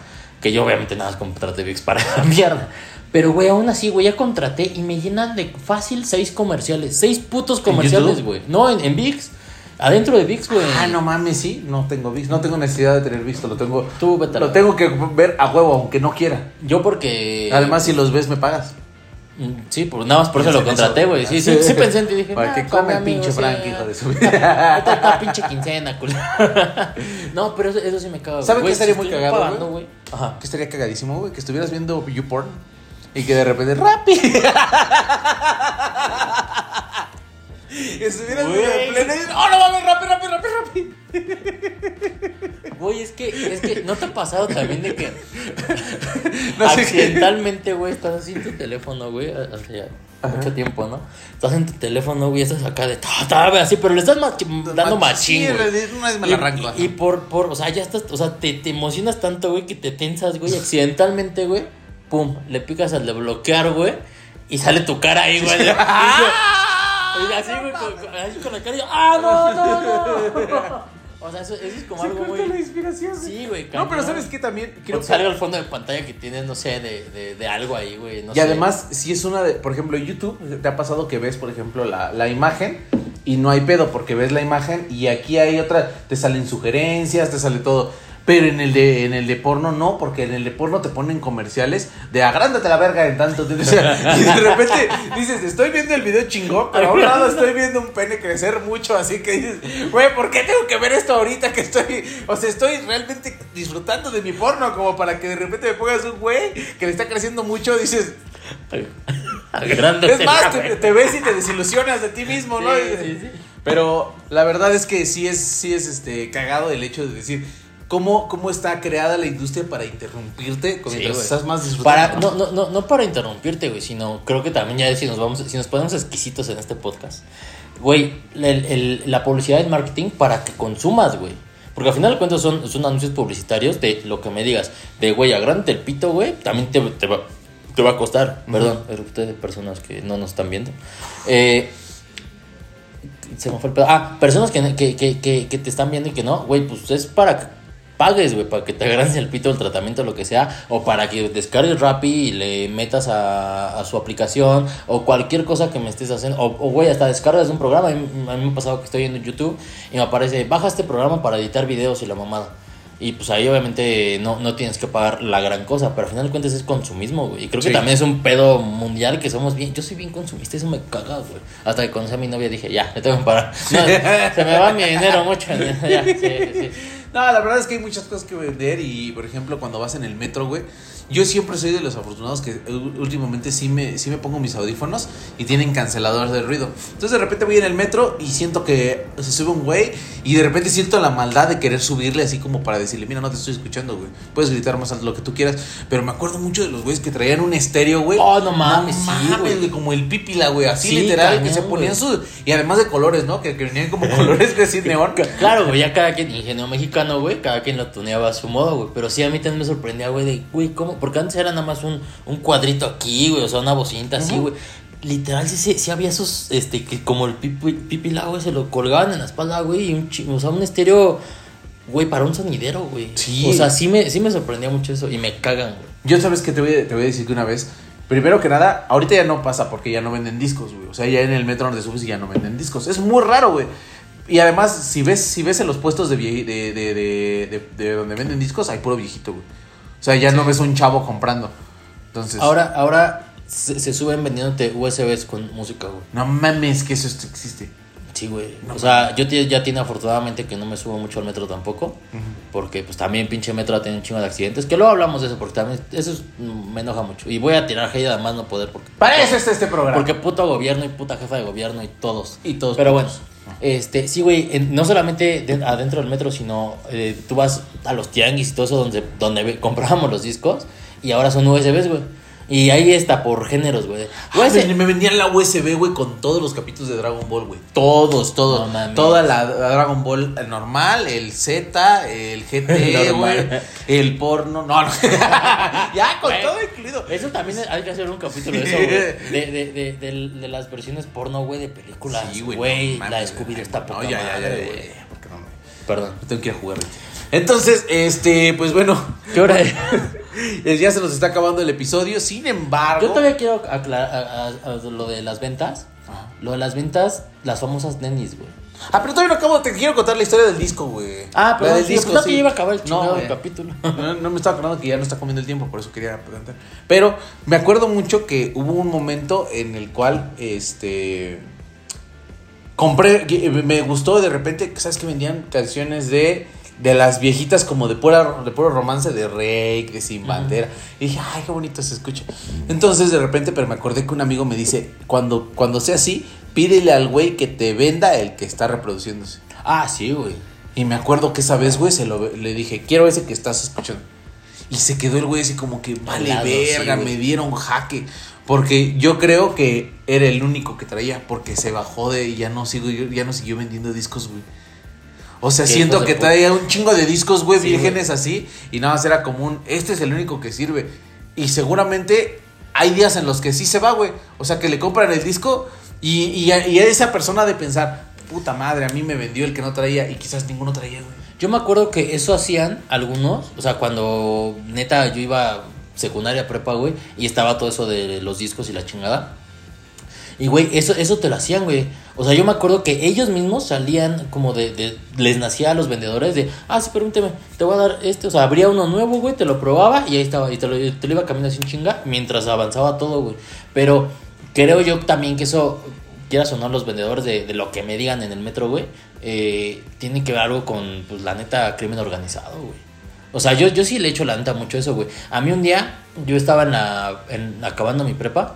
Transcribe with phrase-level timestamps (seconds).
[0.42, 2.68] Que yo obviamente nada más contraté VIX para la mierda.
[3.12, 6.98] Pero, güey, aún así, güey, ya contraté y me llenan de fácil seis comerciales.
[6.98, 8.42] Seis putos comerciales, güey.
[8.48, 9.32] No, en, en VIX.
[9.80, 10.66] Adentro de VIX, güey.
[10.80, 13.88] Ah, no mames, sí, no tengo VIX, no tengo necesidad de tener visto, lo tengo.
[14.00, 16.52] Tú vete a la- Lo tengo que ver a huevo, aunque no quiera.
[16.64, 17.52] Yo porque...
[17.54, 18.74] Además, si los ves, me pagas.
[19.38, 21.10] Mm, Sí, pues nada más por eso Piensa lo en contraté, eso.
[21.10, 21.26] güey.
[21.28, 22.16] Sí, sí, sí pensé en ti.
[22.16, 23.38] Dije, Para "Nah, que come el amigo, pinche sí".
[23.40, 26.14] Frank, hijo de su Ahorita está pinche quincena, culo.
[27.36, 28.42] No, pero eso, eso sí me caga.
[28.42, 28.72] ¿Saben güey.
[28.72, 29.86] qué estaría muy cagado, güey?
[30.12, 30.38] Ajá.
[30.40, 32.48] Que estaría cagadísimo, güey, que estuvieras viendo YouPorn
[33.14, 34.20] y que de repente ¡Rappi!
[38.02, 39.84] estuvieras en pleno y ¡Oh, no mames!
[39.86, 40.94] ¡Rappi, Rappi, Rappi, Rappi!
[42.80, 45.12] Güey, es que, es que, ¿no te ha pasado también de que
[46.60, 49.88] No sé accidentalmente, güey, estás así en tu teléfono, güey, hace ya
[50.30, 51.00] mucho tiempo, ¿no?
[51.34, 54.18] Estás en tu teléfono, güey, estás acá de ta, ta, güey, así, pero le estás
[54.18, 55.86] machi- dando machín, Sí, güey.
[55.98, 56.72] una vez me Y, la arranco.
[56.78, 59.66] y- y por, por, o sea, ya estás, o sea, te, te emocionas tanto, güey,
[59.66, 61.64] que te tensas, güey, accidentalmente, güey,
[62.12, 63.96] pum, le picas al de bloquear, güey,
[64.50, 65.58] y sale tu cara ahí, güey.
[65.58, 65.74] de-
[67.30, 70.98] y así, güey, con, con- así con la cara y yo, ¡ah, no, no, no!
[71.20, 72.48] O sea, eso, eso es como Se algo corta muy...
[72.54, 73.14] la inspiración.
[73.18, 73.26] güey.
[73.26, 73.90] Sí, güey, No, cabrón.
[73.90, 74.72] pero ¿sabes qué también?
[74.86, 77.48] Creo que que salga el fondo de pantalla que tienes, no sé, de, de, de
[77.48, 78.22] algo ahí, güey.
[78.22, 78.42] No y sé.
[78.42, 81.86] además, si es una de, por ejemplo, YouTube, te ha pasado que ves, por ejemplo,
[81.86, 82.86] la, la imagen
[83.26, 87.32] y no hay pedo porque ves la imagen y aquí hay otra, te salen sugerencias,
[87.32, 87.92] te sale todo.
[88.28, 90.90] Pero en el de, en el de porno no, porque en el de porno te
[90.90, 93.44] ponen comerciales de agrándate la verga en tanto.
[93.44, 97.30] o sea, y de repente dices, estoy viendo el video chingón, pero a un lado
[97.30, 100.92] estoy viendo un pene crecer mucho, así que dices, güey, ¿por qué tengo que ver
[100.92, 105.30] esto ahorita que estoy, o sea, estoy realmente disfrutando de mi porno como para que
[105.30, 108.12] de repente me pongas un güey que le está creciendo mucho, dices,
[108.74, 112.76] es más, te, ves y te desilusionas de ti mismo, ¿no?
[112.76, 113.28] Sí, sí, sí.
[113.64, 117.46] Pero la verdad es que sí es, sí es este cagado el hecho de decir
[117.88, 121.24] cómo, cómo está creada la industria para interrumpirte Sí, mientras güey.
[121.24, 122.16] estás más disfrutando.
[122.16, 125.18] Para, no, no, no, no para interrumpirte, güey, sino creo que también ya si nos
[125.18, 127.24] vamos, si nos ponemos exquisitos en este podcast,
[127.82, 131.34] güey, el- el- la publicidad es marketing para que consumas, güey.
[131.76, 135.12] Porque al final de cuentas son, son anuncios publicitarios de lo que me digas, de
[135.12, 137.22] güey, agrande el pito, güey, también te, te va,
[137.76, 138.44] te va a costar.
[138.52, 140.72] Perdón, pero ustedes, personas que no nos están viendo.
[141.28, 141.70] Eh,
[143.38, 143.86] se me fue el pedo.
[143.88, 147.06] Ah, personas que, que, que, que, te están viendo y que no, güey, pues es
[147.06, 147.46] para que
[147.98, 151.10] pagues, güey, para que te agarres el pito el tratamiento, lo que sea, o para
[151.10, 155.90] que descargues Rappi y le metas a, a su aplicación, o cualquier cosa que me
[155.90, 157.90] estés haciendo, o, güey, hasta descargas un programa.
[157.90, 159.58] A mí, a mí me ha pasado que estoy viendo YouTube
[159.92, 162.50] y me aparece, baja este programa para editar videos y la mamada.
[163.00, 166.26] Y pues ahí obviamente no, no tienes que pagar la gran cosa, pero al final
[166.26, 167.44] de cuentas es consumismo, güey.
[167.44, 169.72] Y creo que también es un pedo mundial que somos bien.
[169.76, 171.40] Yo soy bien consumista, eso me caga, güey.
[171.64, 173.52] Hasta que conocí a mi novia dije, ya, le tengo que parar.
[173.54, 175.48] No, se me va mi dinero mucho.
[175.88, 176.14] Ya, sí,
[176.54, 176.72] sí.
[177.18, 179.96] No, la verdad es que hay muchas cosas que vender y, por ejemplo, cuando vas
[179.96, 180.62] en el metro, güey,
[181.10, 182.60] yo siempre soy de los afortunados que
[183.00, 186.70] últimamente sí me, sí me pongo mis audífonos y tienen cancelador de ruido.
[186.94, 189.92] Entonces de repente voy en el metro y siento que se sube un güey
[190.24, 193.30] y de repente siento la maldad de querer subirle así como para decirle, mira, no
[193.30, 194.10] te estoy escuchando, güey.
[194.34, 195.56] Puedes gritar más alto lo que tú quieras.
[195.90, 198.20] Pero me acuerdo mucho de los güeyes que traían un estéreo, güey.
[198.22, 199.70] Oh, no mames, sí, güey.
[199.70, 202.20] Como el pípila, güey, así Sí, literal, que se ponían sus...
[202.46, 203.42] Y además de colores, ¿no?
[203.42, 205.14] Que, que venían como colores de así neón.
[205.40, 208.76] Claro, güey, ya cada quien, ingenio mexicano, güey, cada quien lo tuneaba a su modo,
[208.76, 208.90] güey.
[208.94, 210.97] Pero sí, a mí también me sorprendía, güey, de, güey, ¿cómo?
[211.00, 214.38] Porque antes era nada más un, un cuadrito aquí, güey, o sea, una bocinita así,
[214.38, 214.54] güey.
[215.04, 218.70] Literal, sí, sí, sí había esos, este, que como el pipi, pipila, güey, se lo
[218.72, 221.20] colgaban en la espalda, güey, y un, chi- o sea, un estéreo,
[221.88, 223.12] güey, para un sonidero, güey.
[223.16, 223.46] Sí.
[223.48, 225.88] O sea, sí me, sí me sorprendía mucho eso, y me cagan, güey.
[226.04, 227.70] Yo sabes que te voy, a- te voy a decir que una vez,
[228.08, 230.88] primero que nada, ahorita ya no pasa porque ya no venden discos, güey.
[230.88, 232.88] O sea, ya en el metro donde subes ya no venden discos.
[232.88, 233.68] Es muy raro, güey.
[234.28, 237.84] Y además, si ves, si ves en los puestos de, vie- de, de, de, de-
[237.86, 239.44] de donde venden discos, hay puro viejito, güey.
[240.00, 241.50] O sea, ya no ves un chavo comprando.
[242.08, 246.02] Entonces, Ahora, ahora se, se suben vendiéndote USBs con música, güey.
[246.14, 247.70] no mames que eso existe.
[248.14, 248.56] Sí, güey.
[248.74, 251.96] o sea, yo ya tiene afortunadamente que no me subo mucho al metro tampoco.
[252.52, 254.66] Porque pues también pinche metro ha tenido un chingo de accidentes.
[254.66, 257.30] Que luego hablamos de eso porque también eso es- mm, me enoja mucho.
[257.30, 258.90] Y voy a tirar hate además no poder porque...
[258.98, 259.96] Para eso está este programa.
[259.96, 262.40] Porque puto gobierno y puta jefa de gobierno y todos.
[262.44, 263.10] Y todos Pero bueno.
[263.62, 268.10] Este, sí, güey, no solamente de- adentro del metro, sino eh, tú vas a los
[268.10, 270.66] tianguis y todo eso donde, donde comprábamos los discos
[271.04, 272.02] y ahora son USBs, güey.
[272.50, 274.08] Y ahí está por géneros, güey.
[274.32, 277.60] Ah, me, me vendían la USB, güey, con todos los capítulos de Dragon Ball, güey.
[277.74, 278.72] Todos, todos.
[278.72, 278.94] No.
[278.94, 283.50] Toda la, la Dragon Ball el normal, el Z, el GT, güey.
[283.88, 284.66] El porno.
[284.66, 284.90] No, no.
[285.94, 287.06] ya, con todo incluido.
[287.10, 288.88] Eso también hay que hacer un capítulo de eso, güey.
[288.88, 292.26] De, de, de, de, de las versiones porno, güey, de películas.
[292.42, 292.98] Güey.
[292.98, 294.94] No la de Scooby está No, poca ya, ya, ya, madre.
[295.86, 296.14] Perdón.
[296.28, 296.78] Tengo que ir a jugar.
[296.78, 296.92] güey.
[297.32, 299.00] Entonces, este, pues bueno.
[299.34, 299.74] ¿Qué hora es?
[300.80, 302.20] Ya se nos está acabando el episodio.
[302.20, 303.08] Sin embargo.
[303.08, 305.88] Yo todavía quiero aclarar a- a- a lo de las ventas.
[306.42, 308.48] Lo de las ventas, las famosas nenis, güey.
[308.92, 309.60] Ah, pero todavía no acabo.
[309.62, 311.24] Te quiero contar la historia del disco, güey.
[311.34, 312.14] Ah, pero del sí, disco.
[312.14, 312.30] no sí.
[312.30, 313.28] que iba a acabar el No, güey.
[313.28, 313.74] capítulo.
[313.84, 316.20] No, no me estaba acordando que ya no está comiendo el tiempo, por eso quería
[316.24, 316.54] preguntar.
[316.88, 317.18] Pero
[317.48, 321.40] me acuerdo mucho que hubo un momento en el cual, este,
[322.76, 326.46] compré, que me gustó de repente, ¿sabes que vendían canciones de,
[326.80, 330.70] de las viejitas como de pura, de puro romance de Rey, de Sin Bandera?
[331.00, 332.24] Y dije, ay, qué bonito se escucha.
[332.68, 336.26] Entonces de repente, pero me acordé que un amigo me dice, cuando, cuando sea así,
[336.54, 339.40] pídele al güey que te venda el que está reproduciéndose.
[339.64, 340.36] Ah, sí, güey.
[340.76, 343.64] Y me acuerdo que esa vez, güey, se lo, le dije, quiero ese que estás
[343.64, 344.02] escuchando.
[344.70, 348.06] Y se quedó el güey así como que, vale, verga, sí, me dieron jaque.
[348.46, 352.50] Porque yo creo que era el único que traía, porque se bajó de y ya
[352.50, 354.42] no, sigo, ya no siguió vendiendo discos, güey.
[355.40, 358.48] O sea, siento que traía un chingo de discos, güey, Sí, vírgenes así.
[358.72, 360.90] Y nada más era como un, este es el único que sirve.
[361.36, 362.40] Y seguramente
[362.74, 364.12] hay días en los que sí se va, güey.
[364.38, 365.70] O sea, que le compran el disco
[366.02, 369.74] y, y, esa persona de pensar, puta madre, a mí me vendió el que no
[369.74, 371.14] traía y quizás ninguno traía, güey.
[371.40, 375.66] Yo me acuerdo que eso hacían algunos, o sea, cuando neta yo iba
[375.96, 379.36] secundaria prepa, güey, y estaba todo eso de los discos y la chingada.
[380.40, 381.88] Y, güey, eso, eso te lo hacían, güey.
[382.20, 385.88] O sea, yo me acuerdo que ellos mismos salían como de, Les nacía a los
[385.88, 388.28] vendedores de, ah, sí, permíteme, te voy a dar este.
[388.28, 390.52] O sea, abría uno nuevo, güey, te lo probaba y ahí estaba.
[390.52, 393.36] Y te lo, te lo iba caminando sin chinga mientras avanzaba todo, güey.
[393.74, 394.08] Pero
[394.54, 395.80] creo yo también que eso,
[396.30, 398.86] quieras o no, los vendedores de, de lo que me digan en el metro, güey,
[399.22, 402.88] eh, tiene que ver algo con, pues, la neta, crimen organizado, güey.
[403.34, 405.08] O sea, yo, yo sí le echo la neta mucho eso, güey.
[405.30, 408.56] A mí un día, yo estaba en la, en- acabando mi prepa